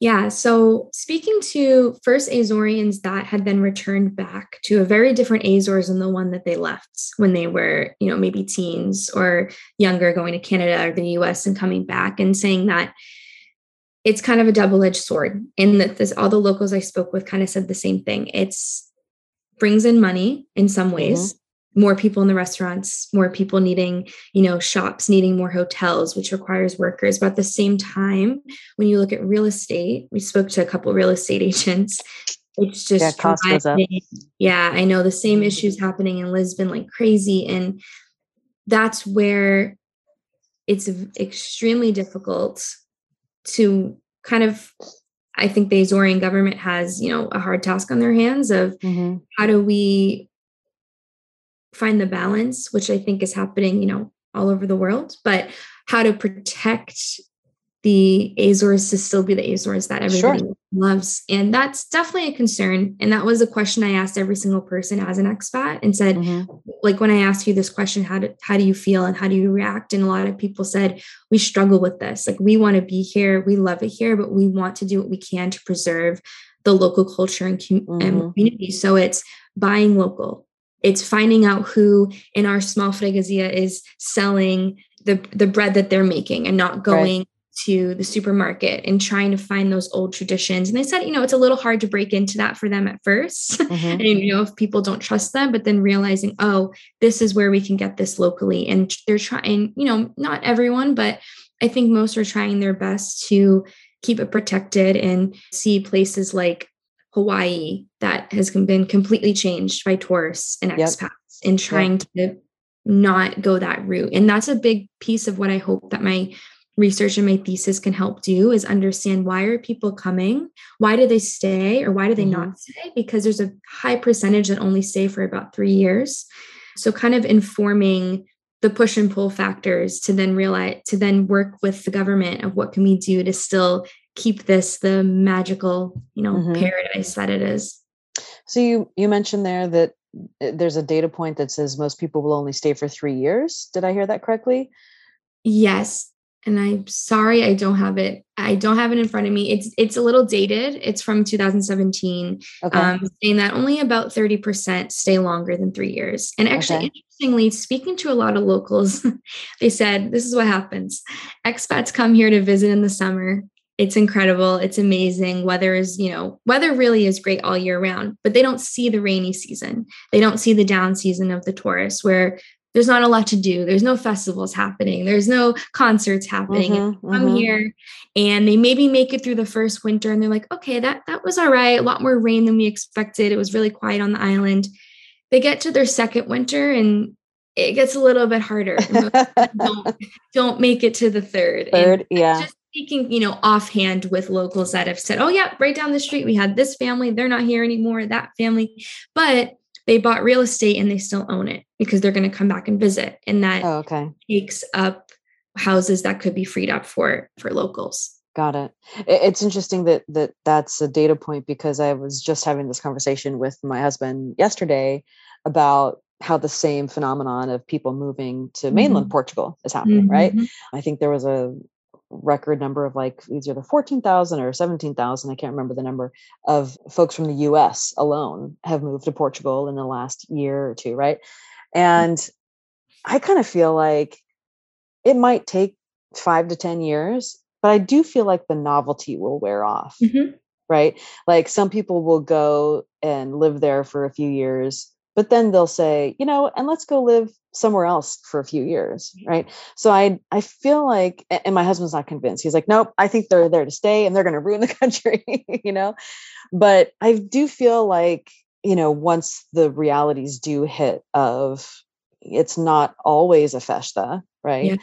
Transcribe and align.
Yeah. 0.00 0.28
So 0.28 0.88
speaking 0.94 1.40
to 1.52 1.94
first 2.02 2.30
Azorians 2.30 3.02
that 3.02 3.26
had 3.26 3.44
been 3.44 3.60
returned 3.60 4.16
back 4.16 4.58
to 4.64 4.80
a 4.80 4.84
very 4.84 5.12
different 5.12 5.44
Azores 5.44 5.88
than 5.88 5.98
the 5.98 6.08
one 6.08 6.30
that 6.30 6.46
they 6.46 6.56
left 6.56 6.88
when 7.18 7.34
they 7.34 7.46
were, 7.46 7.94
you 8.00 8.08
know, 8.08 8.16
maybe 8.16 8.42
teens 8.42 9.10
or 9.10 9.50
younger 9.76 10.14
going 10.14 10.32
to 10.32 10.38
Canada 10.38 10.88
or 10.88 10.92
the 10.92 11.10
US 11.18 11.46
and 11.46 11.54
coming 11.54 11.84
back 11.84 12.18
and 12.18 12.34
saying 12.34 12.66
that 12.66 12.94
it's 14.02 14.22
kind 14.22 14.40
of 14.40 14.48
a 14.48 14.52
double-edged 14.52 14.96
sword 14.96 15.46
in 15.58 15.76
that 15.76 15.98
this 15.98 16.12
all 16.12 16.30
the 16.30 16.40
locals 16.40 16.72
I 16.72 16.80
spoke 16.80 17.12
with 17.12 17.26
kind 17.26 17.42
of 17.42 17.50
said 17.50 17.68
the 17.68 17.74
same 17.74 18.02
thing. 18.02 18.28
It's 18.28 18.90
brings 19.58 19.84
in 19.84 20.00
money 20.00 20.46
in 20.56 20.70
some 20.70 20.92
ways. 20.92 21.34
Mm-hmm 21.34 21.39
more 21.74 21.94
people 21.94 22.20
in 22.20 22.28
the 22.28 22.34
restaurants 22.34 23.08
more 23.14 23.30
people 23.30 23.60
needing 23.60 24.08
you 24.32 24.42
know 24.42 24.58
shops 24.58 25.08
needing 25.08 25.36
more 25.36 25.50
hotels 25.50 26.16
which 26.16 26.32
requires 26.32 26.78
workers 26.78 27.18
but 27.18 27.26
at 27.26 27.36
the 27.36 27.44
same 27.44 27.78
time 27.78 28.40
when 28.76 28.88
you 28.88 28.98
look 28.98 29.12
at 29.12 29.24
real 29.24 29.44
estate 29.44 30.08
we 30.10 30.20
spoke 30.20 30.48
to 30.48 30.62
a 30.62 30.66
couple 30.66 30.92
real 30.92 31.10
estate 31.10 31.42
agents 31.50 32.00
it's 32.56 32.84
just 32.84 33.04
yeah, 33.04 33.12
cost 33.12 33.42
goes 33.44 33.66
up. 33.66 33.78
yeah 34.38 34.70
i 34.74 34.84
know 34.84 35.02
the 35.02 35.10
same 35.10 35.42
issues 35.42 35.78
happening 35.78 36.18
in 36.18 36.32
lisbon 36.32 36.68
like 36.68 36.88
crazy 36.88 37.46
and 37.46 37.80
that's 38.66 39.06
where 39.06 39.76
it's 40.66 40.88
extremely 41.18 41.92
difficult 41.92 42.66
to 43.44 43.96
kind 44.24 44.42
of 44.42 44.72
i 45.36 45.46
think 45.46 45.68
the 45.68 45.80
azorean 45.80 46.20
government 46.20 46.56
has 46.56 47.00
you 47.00 47.08
know 47.08 47.28
a 47.30 47.38
hard 47.38 47.62
task 47.62 47.90
on 47.92 48.00
their 48.00 48.12
hands 48.12 48.50
of 48.50 48.76
mm-hmm. 48.80 49.18
how 49.38 49.46
do 49.46 49.62
we 49.62 50.29
find 51.72 52.00
the 52.00 52.06
balance, 52.06 52.72
which 52.72 52.90
I 52.90 52.98
think 52.98 53.22
is 53.22 53.34
happening, 53.34 53.80
you 53.80 53.86
know, 53.86 54.12
all 54.34 54.48
over 54.48 54.66
the 54.66 54.76
world, 54.76 55.16
but 55.24 55.48
how 55.86 56.02
to 56.02 56.12
protect 56.12 57.20
the 57.82 58.34
Azores 58.38 58.90
to 58.90 58.98
still 58.98 59.22
be 59.22 59.32
the 59.32 59.54
Azores 59.54 59.88
that 59.88 60.02
everybody 60.02 60.40
sure. 60.40 60.52
loves. 60.70 61.22
And 61.30 61.52
that's 61.52 61.88
definitely 61.88 62.28
a 62.28 62.36
concern. 62.36 62.94
And 63.00 63.10
that 63.12 63.24
was 63.24 63.40
a 63.40 63.46
question 63.46 63.82
I 63.82 63.92
asked 63.92 64.18
every 64.18 64.36
single 64.36 64.60
person 64.60 65.00
as 65.00 65.16
an 65.16 65.24
expat 65.24 65.78
and 65.82 65.96
said, 65.96 66.16
mm-hmm. 66.16 66.52
like 66.82 67.00
when 67.00 67.10
I 67.10 67.22
asked 67.22 67.46
you 67.46 67.54
this 67.54 67.70
question, 67.70 68.04
how 68.04 68.18
do 68.18 68.34
how 68.42 68.58
do 68.58 68.64
you 68.64 68.74
feel 68.74 69.06
and 69.06 69.16
how 69.16 69.28
do 69.28 69.34
you 69.34 69.50
react? 69.50 69.94
And 69.94 70.02
a 70.02 70.06
lot 70.06 70.26
of 70.26 70.36
people 70.36 70.64
said, 70.64 71.02
we 71.30 71.38
struggle 71.38 71.80
with 71.80 72.00
this. 72.00 72.26
Like 72.26 72.38
we 72.38 72.58
want 72.58 72.76
to 72.76 72.82
be 72.82 73.02
here, 73.02 73.40
we 73.40 73.56
love 73.56 73.82
it 73.82 73.88
here, 73.88 74.14
but 74.14 74.30
we 74.30 74.46
want 74.46 74.76
to 74.76 74.84
do 74.84 75.00
what 75.00 75.08
we 75.08 75.16
can 75.16 75.50
to 75.50 75.62
preserve 75.64 76.20
the 76.64 76.74
local 76.74 77.06
culture 77.06 77.46
and, 77.46 77.62
com- 77.66 77.80
mm-hmm. 77.80 78.06
and 78.06 78.34
community. 78.34 78.70
So 78.70 78.96
it's 78.96 79.24
buying 79.56 79.96
local, 79.96 80.46
it's 80.82 81.06
finding 81.06 81.44
out 81.44 81.68
who 81.68 82.12
in 82.34 82.46
our 82.46 82.60
small 82.60 82.90
freguesia 82.90 83.52
is 83.52 83.82
selling 83.98 84.82
the, 85.04 85.16
the 85.32 85.46
bread 85.46 85.74
that 85.74 85.90
they're 85.90 86.04
making 86.04 86.46
and 86.46 86.56
not 86.56 86.84
going 86.84 87.20
right. 87.20 87.28
to 87.64 87.94
the 87.94 88.04
supermarket 88.04 88.84
and 88.84 89.00
trying 89.00 89.30
to 89.30 89.38
find 89.38 89.72
those 89.72 89.90
old 89.92 90.12
traditions. 90.12 90.68
And 90.68 90.76
they 90.76 90.82
said, 90.82 91.02
you 91.02 91.12
know, 91.12 91.22
it's 91.22 91.32
a 91.32 91.38
little 91.38 91.56
hard 91.56 91.80
to 91.80 91.86
break 91.86 92.12
into 92.12 92.38
that 92.38 92.56
for 92.56 92.68
them 92.68 92.86
at 92.86 93.02
1st 93.04 93.56
mm-hmm. 93.68 93.86
and, 93.86 94.02
you 94.02 94.32
know, 94.34 94.42
if 94.42 94.56
people 94.56 94.82
don't 94.82 95.00
trust 95.00 95.32
them, 95.32 95.52
but 95.52 95.64
then 95.64 95.80
realizing, 95.80 96.34
oh, 96.38 96.72
this 97.00 97.22
is 97.22 97.34
where 97.34 97.50
we 97.50 97.60
can 97.60 97.76
get 97.76 97.96
this 97.96 98.18
locally. 98.18 98.68
And 98.68 98.94
they're 99.06 99.18
trying, 99.18 99.72
you 99.76 99.86
know, 99.86 100.12
not 100.16 100.44
everyone, 100.44 100.94
but 100.94 101.20
I 101.62 101.68
think 101.68 101.90
most 101.90 102.16
are 102.16 102.24
trying 102.24 102.60
their 102.60 102.74
best 102.74 103.26
to 103.28 103.64
keep 104.02 104.18
it 104.18 104.32
protected 104.32 104.96
and 104.96 105.34
see 105.52 105.80
places 105.80 106.32
like 106.32 106.69
Hawaii 107.12 107.86
that 108.00 108.32
has 108.32 108.50
been 108.50 108.86
completely 108.86 109.32
changed 109.32 109.84
by 109.84 109.96
tourists 109.96 110.58
and 110.62 110.72
expats 110.72 111.00
yep. 111.02 111.10
in 111.42 111.56
trying 111.56 112.00
yep. 112.14 112.34
to 112.34 112.40
not 112.84 113.40
go 113.42 113.58
that 113.58 113.86
route. 113.86 114.10
And 114.12 114.28
that's 114.28 114.48
a 114.48 114.54
big 114.54 114.88
piece 115.00 115.28
of 115.28 115.38
what 115.38 115.50
I 115.50 115.58
hope 115.58 115.90
that 115.90 116.02
my 116.02 116.34
research 116.76 117.18
and 117.18 117.26
my 117.26 117.36
thesis 117.36 117.78
can 117.78 117.92
help 117.92 118.22
do 118.22 118.52
is 118.52 118.64
understand 118.64 119.26
why 119.26 119.42
are 119.42 119.58
people 119.58 119.92
coming? 119.92 120.48
Why 120.78 120.96
do 120.96 121.06
they 121.06 121.18
stay 121.18 121.84
or 121.84 121.92
why 121.92 122.08
do 122.08 122.14
they 122.14 122.22
mm-hmm. 122.22 122.40
not 122.42 122.58
stay? 122.58 122.92
Because 122.94 123.24
there's 123.24 123.40
a 123.40 123.52
high 123.68 123.96
percentage 123.96 124.48
that 124.48 124.58
only 124.58 124.82
stay 124.82 125.08
for 125.08 125.22
about 125.22 125.54
three 125.54 125.72
years. 125.72 126.26
So 126.76 126.90
kind 126.92 127.14
of 127.14 127.24
informing 127.24 128.26
the 128.62 128.70
push 128.70 128.96
and 128.96 129.10
pull 129.10 129.30
factors 129.30 130.00
to 130.00 130.12
then 130.12 130.36
realize 130.36 130.82
to 130.86 130.96
then 130.96 131.26
work 131.26 131.56
with 131.62 131.84
the 131.84 131.90
government 131.90 132.44
of 132.44 132.54
what 132.54 132.72
can 132.72 132.82
we 132.82 132.98
do 132.98 133.22
to 133.22 133.32
still 133.32 133.86
keep 134.16 134.44
this 134.44 134.78
the 134.78 135.02
magical 135.02 136.00
you 136.14 136.22
know 136.22 136.34
mm-hmm. 136.34 136.54
paradise 136.54 137.14
that 137.14 137.30
it 137.30 137.42
is. 137.42 137.80
So 138.46 138.60
you 138.60 138.90
you 138.96 139.08
mentioned 139.08 139.46
there 139.46 139.68
that 139.68 139.94
uh, 140.40 140.50
there's 140.52 140.76
a 140.76 140.82
data 140.82 141.08
point 141.08 141.36
that 141.36 141.50
says 141.50 141.78
most 141.78 141.98
people 142.00 142.22
will 142.22 142.32
only 142.32 142.52
stay 142.52 142.74
for 142.74 142.88
three 142.88 143.14
years. 143.14 143.68
Did 143.72 143.84
i 143.84 143.92
hear 143.92 144.06
that 144.06 144.22
correctly? 144.22 144.70
Yes. 145.44 146.10
And 146.46 146.58
i'm 146.58 146.86
sorry 146.86 147.44
i 147.44 147.52
don't 147.52 147.76
have 147.76 147.98
it 147.98 148.24
i 148.38 148.54
don't 148.54 148.78
have 148.78 148.92
it 148.92 148.98
in 148.98 149.06
front 149.08 149.26
of 149.26 149.32
me. 149.34 149.52
It's 149.52 149.74
it's 149.76 149.98
a 149.98 150.00
little 150.00 150.24
dated. 150.24 150.80
It's 150.82 151.02
from 151.02 151.22
2017 151.22 152.40
okay. 152.64 152.78
um, 152.78 153.06
saying 153.22 153.36
that 153.36 153.52
only 153.52 153.78
about 153.78 154.08
30% 154.08 154.90
stay 154.90 155.18
longer 155.18 155.54
than 155.54 155.70
three 155.70 155.92
years. 155.92 156.32
And 156.38 156.48
actually 156.48 156.76
okay. 156.76 156.86
interestingly 156.86 157.50
speaking 157.50 157.94
to 157.98 158.10
a 158.10 158.14
lot 158.14 158.38
of 158.38 158.44
locals 158.44 159.04
they 159.60 159.68
said 159.68 160.12
this 160.12 160.24
is 160.24 160.34
what 160.34 160.46
happens. 160.46 161.02
Expats 161.46 161.92
come 161.92 162.14
here 162.14 162.30
to 162.30 162.40
visit 162.40 162.70
in 162.70 162.80
the 162.80 162.88
summer 162.88 163.44
it's 163.80 163.96
incredible. 163.96 164.56
It's 164.56 164.76
amazing. 164.76 165.42
Weather 165.42 165.74
is, 165.74 165.98
you 165.98 166.10
know, 166.10 166.38
weather 166.44 166.74
really 166.74 167.06
is 167.06 167.18
great 167.18 167.42
all 167.42 167.56
year 167.56 167.80
round, 167.80 168.18
but 168.22 168.34
they 168.34 168.42
don't 168.42 168.60
see 168.60 168.90
the 168.90 169.00
rainy 169.00 169.32
season. 169.32 169.86
They 170.12 170.20
don't 170.20 170.36
see 170.36 170.52
the 170.52 170.66
down 170.66 170.94
season 170.94 171.30
of 171.30 171.46
the 171.46 171.54
tourists 171.54 172.04
where 172.04 172.38
there's 172.74 172.86
not 172.86 173.02
a 173.02 173.08
lot 173.08 173.26
to 173.28 173.40
do. 173.40 173.64
There's 173.64 173.82
no 173.82 173.96
festivals 173.96 174.52
happening. 174.52 175.06
There's 175.06 175.26
no 175.26 175.54
concerts 175.72 176.26
happening. 176.26 176.72
Mm-hmm, 176.72 177.10
come 177.10 177.26
mm-hmm. 177.28 177.36
here 177.36 177.74
and 178.14 178.46
they 178.46 178.58
maybe 178.58 178.86
make 178.86 179.14
it 179.14 179.24
through 179.24 179.36
the 179.36 179.46
first 179.46 179.82
winter 179.82 180.12
and 180.12 180.22
they're 180.22 180.28
like, 180.28 180.52
okay, 180.52 180.78
that 180.78 181.00
that 181.06 181.24
was 181.24 181.38
all 181.38 181.50
right. 181.50 181.78
A 181.78 181.82
lot 181.82 182.02
more 182.02 182.18
rain 182.18 182.44
than 182.44 182.58
we 182.58 182.66
expected. 182.66 183.32
It 183.32 183.38
was 183.38 183.54
really 183.54 183.70
quiet 183.70 184.02
on 184.02 184.12
the 184.12 184.20
island. 184.20 184.68
They 185.30 185.40
get 185.40 185.62
to 185.62 185.70
their 185.70 185.86
second 185.86 186.28
winter 186.28 186.70
and 186.70 187.16
it 187.56 187.72
gets 187.72 187.94
a 187.94 188.00
little 188.00 188.26
bit 188.26 188.42
harder. 188.42 188.76
don't, 189.56 189.96
don't 190.34 190.60
make 190.60 190.84
it 190.84 190.94
to 190.96 191.08
the 191.08 191.22
third. 191.22 191.70
Third, 191.72 192.06
and 192.10 192.18
yeah. 192.18 192.42
Just 192.42 192.56
speaking, 192.70 193.10
you 193.10 193.20
know, 193.20 193.38
offhand 193.42 194.06
with 194.06 194.30
locals 194.30 194.72
that 194.72 194.86
have 194.86 194.98
said, 194.98 195.18
oh, 195.18 195.28
yeah, 195.28 195.54
right 195.58 195.74
down 195.74 195.92
the 195.92 196.00
street, 196.00 196.24
we 196.24 196.34
had 196.34 196.54
this 196.54 196.76
family, 196.76 197.10
they're 197.10 197.28
not 197.28 197.42
here 197.42 197.64
anymore, 197.64 198.06
that 198.06 198.30
family. 198.38 198.84
But 199.14 199.56
they 199.86 199.98
bought 199.98 200.22
real 200.22 200.40
estate 200.40 200.76
and 200.76 200.88
they 200.88 200.98
still 200.98 201.26
own 201.28 201.48
it 201.48 201.64
because 201.78 202.00
they're 202.00 202.12
going 202.12 202.30
to 202.30 202.36
come 202.36 202.46
back 202.46 202.68
and 202.68 202.78
visit. 202.78 203.18
And 203.26 203.42
that 203.42 203.64
oh, 203.64 203.78
okay. 203.78 204.10
takes 204.28 204.62
up 204.72 205.10
houses 205.56 206.02
that 206.02 206.20
could 206.20 206.34
be 206.34 206.44
freed 206.44 206.70
up 206.70 206.86
for 206.86 207.28
for 207.38 207.50
locals. 207.50 208.16
Got 208.36 208.54
it. 208.54 208.72
It's 209.08 209.42
interesting 209.42 209.84
that 209.84 210.04
that 210.06 210.32
that's 210.44 210.80
a 210.80 210.86
data 210.86 211.16
point 211.16 211.46
because 211.46 211.80
I 211.80 211.94
was 211.94 212.22
just 212.22 212.44
having 212.44 212.68
this 212.68 212.80
conversation 212.80 213.40
with 213.40 213.58
my 213.64 213.80
husband 213.80 214.36
yesterday 214.38 215.02
about 215.44 216.02
how 216.20 216.36
the 216.36 216.48
same 216.48 216.86
phenomenon 216.86 217.48
of 217.48 217.66
people 217.66 217.92
moving 217.92 218.50
to 218.54 218.70
mainland 218.70 219.06
mm-hmm. 219.06 219.12
Portugal 219.12 219.58
is 219.64 219.72
happening, 219.72 220.02
mm-hmm. 220.02 220.10
right? 220.10 220.34
I 220.72 220.80
think 220.82 221.00
there 221.00 221.10
was 221.10 221.24
a 221.24 221.56
record 222.10 222.60
number 222.60 222.84
of 222.84 222.96
like 222.96 223.22
either 223.30 223.54
the 223.54 223.62
14,000 223.62 224.40
or 224.40 224.52
17,000, 224.52 225.30
I 225.30 225.34
can't 225.34 225.52
remember 225.52 225.74
the 225.74 225.82
number 225.82 226.12
of 226.46 226.76
folks 226.90 227.14
from 227.14 227.26
the 227.26 227.44
US 227.44 227.94
alone 227.96 228.56
have 228.64 228.82
moved 228.82 229.04
to 229.04 229.12
Portugal 229.12 229.68
in 229.68 229.76
the 229.76 229.84
last 229.84 230.26
year 230.28 230.70
or 230.70 230.74
two, 230.74 230.94
right? 230.94 231.18
And 231.74 232.18
I 233.04 233.18
kind 233.18 233.38
of 233.38 233.46
feel 233.46 233.74
like 233.74 234.18
it 235.04 235.16
might 235.16 235.46
take 235.46 235.76
five 236.14 236.48
to 236.48 236.56
10 236.56 236.80
years, 236.80 237.38
but 237.62 237.70
I 237.70 237.78
do 237.78 238.02
feel 238.02 238.24
like 238.24 238.46
the 238.46 238.54
novelty 238.54 239.16
will 239.16 239.38
wear 239.38 239.64
off, 239.64 239.96
mm-hmm. 240.02 240.32
right? 240.68 240.98
Like 241.26 241.48
some 241.48 241.70
people 241.70 242.02
will 242.02 242.20
go 242.20 242.84
and 243.02 243.38
live 243.38 243.60
there 243.60 243.84
for 243.84 244.04
a 244.04 244.12
few 244.12 244.28
years 244.28 244.92
but 245.14 245.30
then 245.30 245.50
they'll 245.50 245.66
say 245.66 246.14
you 246.18 246.26
know 246.26 246.50
and 246.56 246.66
let's 246.66 246.84
go 246.84 247.02
live 247.02 247.30
somewhere 247.52 247.84
else 247.84 248.18
for 248.24 248.38
a 248.38 248.44
few 248.44 248.62
years 248.62 249.14
right? 249.26 249.48
So 249.76 249.90
i 249.90 250.18
i 250.30 250.40
feel 250.40 250.86
like 250.86 251.24
and 251.30 251.54
my 251.54 251.64
husband's 251.64 251.92
not 251.92 252.06
convinced. 252.06 252.42
He's 252.42 252.54
like 252.54 252.68
nope 252.68 252.92
i 252.98 253.08
think 253.08 253.28
they're 253.28 253.48
there 253.48 253.64
to 253.64 253.70
stay 253.70 254.06
and 254.06 254.14
they're 254.14 254.24
going 254.24 254.34
to 254.34 254.40
ruin 254.40 254.60
the 254.60 254.66
country 254.80 255.24
you 255.64 255.72
know? 255.72 255.94
But 256.52 256.92
i 257.00 257.14
do 257.14 257.48
feel 257.48 257.86
like 257.86 258.30
you 258.62 258.76
know 258.76 258.90
once 258.90 259.44
the 259.52 259.70
realities 259.70 260.38
do 260.38 260.64
hit 260.64 261.02
of 261.14 261.70
it's 262.20 262.58
not 262.58 262.94
always 263.04 263.54
a 263.54 263.60
festa 263.60 264.22
right? 264.42 264.64
Yeah. 264.64 264.76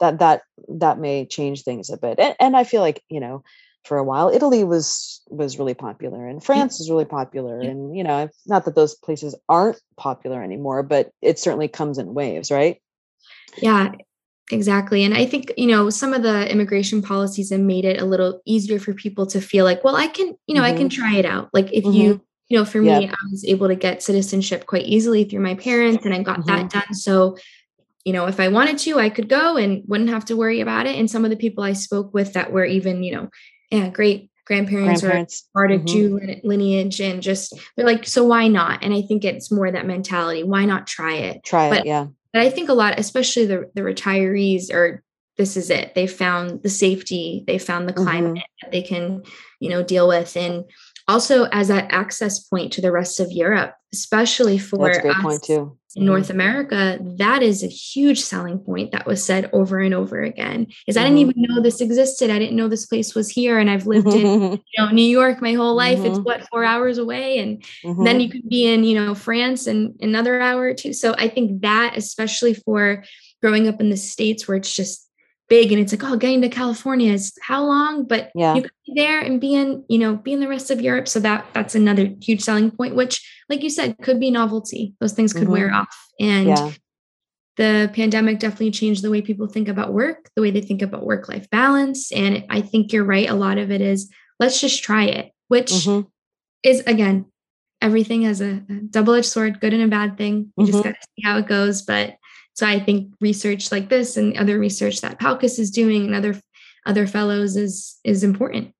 that 0.00 0.18
that 0.20 0.42
that 0.68 0.98
may 0.98 1.26
change 1.26 1.62
things 1.62 1.90
a 1.90 1.96
bit. 1.96 2.18
And, 2.18 2.34
and 2.40 2.56
i 2.56 2.64
feel 2.64 2.80
like 2.80 3.02
you 3.08 3.20
know 3.20 3.42
for 3.86 3.96
a 3.96 4.04
while. 4.04 4.28
Italy 4.28 4.64
was 4.64 5.22
was 5.28 5.58
really 5.58 5.74
popular, 5.74 6.26
and 6.26 6.42
France 6.42 6.80
is 6.80 6.90
really 6.90 7.04
popular. 7.04 7.60
And 7.60 7.96
you 7.96 8.04
know, 8.04 8.28
not 8.46 8.64
that 8.64 8.74
those 8.74 8.94
places 8.94 9.34
aren't 9.48 9.80
popular 9.96 10.42
anymore, 10.42 10.82
but 10.82 11.10
it 11.22 11.38
certainly 11.38 11.68
comes 11.68 11.98
in 11.98 12.14
waves, 12.14 12.50
right? 12.50 12.80
Yeah, 13.56 13.92
exactly. 14.50 15.04
And 15.04 15.14
I 15.14 15.24
think 15.24 15.52
you 15.56 15.66
know 15.66 15.90
some 15.90 16.12
of 16.12 16.22
the 16.22 16.50
immigration 16.50 17.00
policies 17.00 17.50
have 17.50 17.60
made 17.60 17.84
it 17.84 18.00
a 18.00 18.04
little 18.04 18.40
easier 18.44 18.78
for 18.78 18.92
people 18.92 19.26
to 19.28 19.40
feel 19.40 19.64
like, 19.64 19.84
well, 19.84 19.96
I 19.96 20.08
can, 20.08 20.36
you 20.46 20.54
know, 20.54 20.62
mm-hmm. 20.62 20.74
I 20.74 20.76
can 20.76 20.88
mm-hmm. 20.88 21.00
try 21.00 21.16
it 21.16 21.24
out. 21.24 21.50
Like 21.52 21.72
if 21.72 21.84
mm-hmm. 21.84 21.92
you 21.92 22.20
you 22.48 22.56
know 22.56 22.64
for 22.64 22.80
me 22.80 23.08
i 23.08 23.14
was 23.32 23.44
able 23.44 23.66
to 23.66 23.74
get 23.74 24.04
citizenship 24.04 24.66
quite 24.66 24.84
easily 24.84 25.24
through 25.24 25.40
my 25.40 25.56
parents 25.56 26.04
and 26.04 26.14
i 26.14 26.22
got 26.22 26.38
mm-hmm. 26.38 26.54
that 26.54 26.70
done 26.70 26.94
so 26.94 27.36
you 28.04 28.12
know 28.12 28.26
if 28.26 28.38
i 28.38 28.46
wanted 28.46 28.78
to 28.78 29.00
i 29.00 29.10
could 29.10 29.28
go 29.28 29.56
and 29.56 29.82
wouldn't 29.88 30.10
have 30.10 30.24
to 30.24 30.36
worry 30.36 30.60
about 30.60 30.86
it 30.86 30.96
and 30.96 31.10
some 31.10 31.24
of 31.24 31.30
the 31.32 31.36
people 31.36 31.64
i 31.64 31.72
spoke 31.72 32.14
with 32.14 32.34
that 32.34 32.52
were 32.52 32.64
even 32.64 33.02
you 33.02 33.12
know 33.12 33.28
yeah, 33.70 33.88
great 33.88 34.30
grandparents, 34.46 35.00
grandparents. 35.00 35.34
or 35.34 35.36
Sephardic 35.46 35.80
mm-hmm. 35.82 35.86
Jew 35.86 36.40
lineage, 36.44 37.00
and 37.00 37.22
just 37.22 37.58
they're 37.76 37.86
like, 37.86 38.06
so 38.06 38.24
why 38.24 38.48
not? 38.48 38.82
And 38.82 38.94
I 38.94 39.02
think 39.02 39.24
it's 39.24 39.50
more 39.50 39.70
that 39.70 39.86
mentality. 39.86 40.44
Why 40.44 40.64
not 40.64 40.86
try 40.86 41.14
it? 41.14 41.44
Try 41.44 41.68
but, 41.68 41.80
it, 41.80 41.86
yeah. 41.86 42.06
But 42.32 42.42
I 42.42 42.50
think 42.50 42.68
a 42.68 42.74
lot, 42.74 42.98
especially 42.98 43.46
the 43.46 43.70
the 43.74 43.82
retirees, 43.82 44.72
are 44.72 45.02
this 45.36 45.56
is 45.56 45.68
it. 45.68 45.94
They 45.94 46.06
found 46.06 46.62
the 46.62 46.70
safety, 46.70 47.44
they 47.46 47.58
found 47.58 47.88
the 47.88 47.92
climate 47.92 48.34
mm-hmm. 48.34 48.62
that 48.62 48.72
they 48.72 48.82
can, 48.82 49.22
you 49.60 49.68
know, 49.68 49.82
deal 49.82 50.08
with, 50.08 50.36
and 50.36 50.64
also 51.08 51.44
as 51.44 51.68
that 51.68 51.90
access 51.90 52.40
point 52.40 52.72
to 52.74 52.80
the 52.80 52.92
rest 52.92 53.20
of 53.20 53.30
Europe, 53.30 53.74
especially 53.92 54.58
for 54.58 54.86
That's 54.86 54.98
a 54.98 55.02
great 55.02 55.16
point 55.16 55.42
too. 55.42 55.76
In 55.96 56.04
North 56.04 56.24
mm-hmm. 56.24 56.32
America, 56.32 56.98
that 57.16 57.42
is 57.42 57.64
a 57.64 57.68
huge 57.68 58.20
selling 58.20 58.58
point 58.58 58.92
that 58.92 59.06
was 59.06 59.24
said 59.24 59.48
over 59.54 59.80
and 59.80 59.94
over 59.94 60.20
again. 60.20 60.66
Is 60.86 60.96
mm-hmm. 60.96 61.00
I 61.00 61.08
didn't 61.08 61.18
mm-hmm. 61.18 61.40
even 61.40 61.54
know 61.54 61.62
this 61.62 61.80
existed. 61.80 62.30
I 62.30 62.38
didn't 62.38 62.56
know 62.56 62.68
this 62.68 62.84
place 62.84 63.14
was 63.14 63.30
here, 63.30 63.58
and 63.58 63.70
I've 63.70 63.86
lived 63.86 64.08
in 64.08 64.52
you 64.52 64.60
know 64.78 64.90
New 64.90 65.02
York 65.02 65.40
my 65.40 65.54
whole 65.54 65.74
life. 65.74 65.98
Mm-hmm. 65.98 66.06
It's 66.06 66.18
what 66.18 66.46
four 66.50 66.64
hours 66.64 66.98
away, 66.98 67.38
and 67.38 67.64
then 67.82 67.96
mm-hmm. 67.96 68.20
you 68.20 68.28
could 68.28 68.48
be 68.48 68.66
in 68.66 68.84
you 68.84 68.94
know 68.94 69.14
France 69.14 69.66
in 69.66 69.94
another 70.00 70.40
hour 70.40 70.62
or 70.62 70.74
two. 70.74 70.92
So 70.92 71.14
I 71.16 71.28
think 71.28 71.62
that, 71.62 71.96
especially 71.96 72.54
for 72.54 73.02
growing 73.42 73.68
up 73.68 73.80
in 73.80 73.90
the 73.90 73.96
states 73.96 74.46
where 74.46 74.56
it's 74.56 74.74
just 74.74 75.05
big 75.48 75.70
and 75.70 75.80
it's 75.80 75.92
like 75.92 76.02
oh 76.04 76.16
getting 76.16 76.42
to 76.42 76.48
california 76.48 77.12
is 77.12 77.36
how 77.40 77.64
long 77.64 78.04
but 78.04 78.30
yeah. 78.34 78.54
you 78.54 78.62
could 78.62 78.70
be 78.86 78.92
there 78.94 79.20
and 79.20 79.40
be 79.40 79.54
in 79.54 79.84
you 79.88 79.98
know 79.98 80.16
be 80.16 80.32
in 80.32 80.40
the 80.40 80.48
rest 80.48 80.70
of 80.70 80.80
europe 80.80 81.06
so 81.06 81.20
that 81.20 81.46
that's 81.52 81.74
another 81.74 82.08
huge 82.20 82.40
selling 82.40 82.70
point 82.70 82.94
which 82.94 83.26
like 83.48 83.62
you 83.62 83.70
said 83.70 83.96
could 84.02 84.18
be 84.18 84.30
novelty 84.30 84.94
those 85.00 85.12
things 85.12 85.32
could 85.32 85.44
mm-hmm. 85.44 85.52
wear 85.52 85.72
off 85.72 86.08
and 86.18 86.48
yeah. 86.48 86.72
the 87.56 87.90
pandemic 87.94 88.38
definitely 88.38 88.70
changed 88.70 89.02
the 89.02 89.10
way 89.10 89.22
people 89.22 89.46
think 89.46 89.68
about 89.68 89.92
work 89.92 90.30
the 90.34 90.42
way 90.42 90.50
they 90.50 90.60
think 90.60 90.82
about 90.82 91.04
work 91.04 91.28
life 91.28 91.48
balance 91.50 92.10
and 92.12 92.44
i 92.50 92.60
think 92.60 92.92
you're 92.92 93.04
right 93.04 93.28
a 93.28 93.34
lot 93.34 93.58
of 93.58 93.70
it 93.70 93.80
is 93.80 94.10
let's 94.40 94.60
just 94.60 94.82
try 94.82 95.04
it 95.04 95.32
which 95.48 95.70
mm-hmm. 95.72 96.06
is 96.62 96.80
again 96.86 97.24
everything 97.82 98.22
has 98.22 98.40
a, 98.40 98.62
a 98.68 98.74
double-edged 98.90 99.26
sword 99.26 99.60
good 99.60 99.74
and 99.74 99.82
a 99.82 99.88
bad 99.88 100.16
thing 100.16 100.52
you 100.56 100.64
mm-hmm. 100.64 100.72
just 100.72 100.82
got 100.82 100.90
to 100.90 101.06
see 101.14 101.22
how 101.22 101.38
it 101.38 101.46
goes 101.46 101.82
but 101.82 102.16
so 102.56 102.66
I 102.66 102.80
think 102.80 103.12
research 103.20 103.70
like 103.70 103.90
this 103.90 104.16
and 104.16 104.36
other 104.38 104.58
research 104.58 105.02
that 105.02 105.20
PALCUS 105.20 105.58
is 105.58 105.70
doing 105.70 106.06
and 106.06 106.14
other 106.14 106.40
other 106.86 107.06
fellows 107.06 107.54
is 107.54 107.98
is 108.02 108.24
important. 108.24 108.72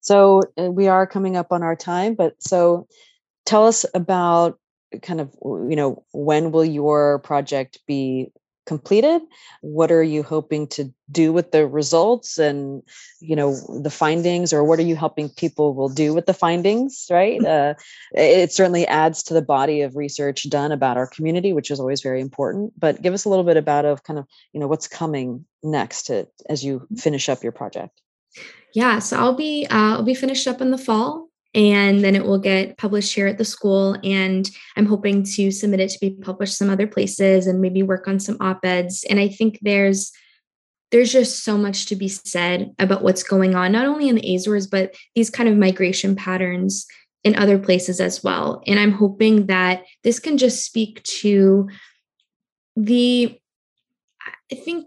So 0.00 0.42
uh, 0.56 0.70
we 0.70 0.86
are 0.86 1.06
coming 1.06 1.36
up 1.36 1.50
on 1.50 1.64
our 1.64 1.74
time, 1.74 2.14
but 2.14 2.40
so 2.40 2.86
tell 3.46 3.66
us 3.66 3.84
about 3.94 4.60
kind 5.02 5.20
of 5.20 5.34
you 5.42 5.74
know 5.74 6.04
when 6.12 6.52
will 6.52 6.64
your 6.64 7.18
project 7.20 7.80
be 7.86 8.30
completed? 8.66 9.22
What 9.60 9.90
are 9.90 10.02
you 10.02 10.22
hoping 10.22 10.66
to 10.68 10.92
do 11.10 11.32
with 11.32 11.50
the 11.50 11.66
results 11.66 12.38
and 12.38 12.82
you 13.20 13.36
know 13.36 13.54
the 13.82 13.90
findings 13.90 14.52
or 14.52 14.64
what 14.64 14.78
are 14.78 14.84
you 14.84 14.96
helping 14.96 15.28
people 15.28 15.74
will 15.74 15.88
do 15.88 16.14
with 16.14 16.26
the 16.26 16.34
findings 16.34 17.06
right? 17.10 17.40
Uh, 17.52 17.74
it 18.14 18.50
certainly 18.50 18.86
adds 18.86 19.22
to 19.22 19.34
the 19.34 19.42
body 19.42 19.82
of 19.82 19.94
research 19.94 20.48
done 20.48 20.72
about 20.72 20.96
our 20.96 21.06
community 21.06 21.52
which 21.52 21.70
is 21.70 21.78
always 21.78 22.00
very 22.00 22.20
important 22.20 22.72
but 22.78 23.02
give 23.02 23.12
us 23.12 23.24
a 23.24 23.28
little 23.28 23.44
bit 23.44 23.56
about 23.56 23.84
of 23.84 24.04
kind 24.04 24.18
of 24.18 24.26
you 24.52 24.60
know 24.60 24.66
what's 24.68 24.88
coming 24.88 25.44
next 25.62 26.04
to, 26.04 26.26
as 26.48 26.64
you 26.64 26.80
mm. 26.80 27.00
finish 27.00 27.28
up 27.28 27.42
your 27.42 27.52
project. 27.52 28.00
Yeah 28.74 29.00
so 29.00 29.18
i'll 29.18 29.34
be 29.34 29.66
uh, 29.70 29.96
i'll 29.96 30.02
be 30.02 30.14
finished 30.14 30.46
up 30.46 30.60
in 30.60 30.70
the 30.70 30.78
fall 30.78 31.28
and 31.54 32.02
then 32.02 32.16
it 32.16 32.24
will 32.24 32.38
get 32.38 32.78
published 32.78 33.14
here 33.14 33.26
at 33.26 33.38
the 33.38 33.44
school. 33.44 33.96
And 34.02 34.50
i'm 34.76 34.86
hoping 34.86 35.22
to 35.22 35.50
submit 35.50 35.80
it 35.80 35.90
to 35.90 36.00
be 36.00 36.10
published 36.10 36.56
some 36.56 36.70
other 36.70 36.86
places 36.86 37.46
and 37.46 37.60
maybe 37.60 37.82
work 37.82 38.08
on 38.08 38.20
some 38.20 38.36
op-eds. 38.40 39.04
And 39.08 39.18
i 39.20 39.28
think 39.28 39.58
there's 39.62 40.12
there's 40.90 41.12
just 41.12 41.42
so 41.42 41.56
much 41.56 41.86
to 41.86 41.96
be 41.96 42.08
said 42.08 42.70
about 42.78 43.02
what's 43.02 43.22
going 43.22 43.54
on 43.54 43.72
not 43.72 43.86
only 43.86 44.08
in 44.08 44.16
the 44.16 44.34
azores 44.34 44.66
but 44.66 44.94
these 45.14 45.30
kind 45.30 45.48
of 45.48 45.56
migration 45.56 46.16
patterns 46.16 46.86
in 47.24 47.36
other 47.36 47.58
places 47.58 48.00
as 48.00 48.22
well. 48.22 48.62
And 48.66 48.78
i'm 48.78 48.92
hoping 48.92 49.46
that 49.46 49.84
this 50.02 50.18
can 50.18 50.38
just 50.38 50.64
speak 50.64 51.02
to 51.04 51.68
the 52.76 53.38
i 54.50 54.54
think 54.54 54.86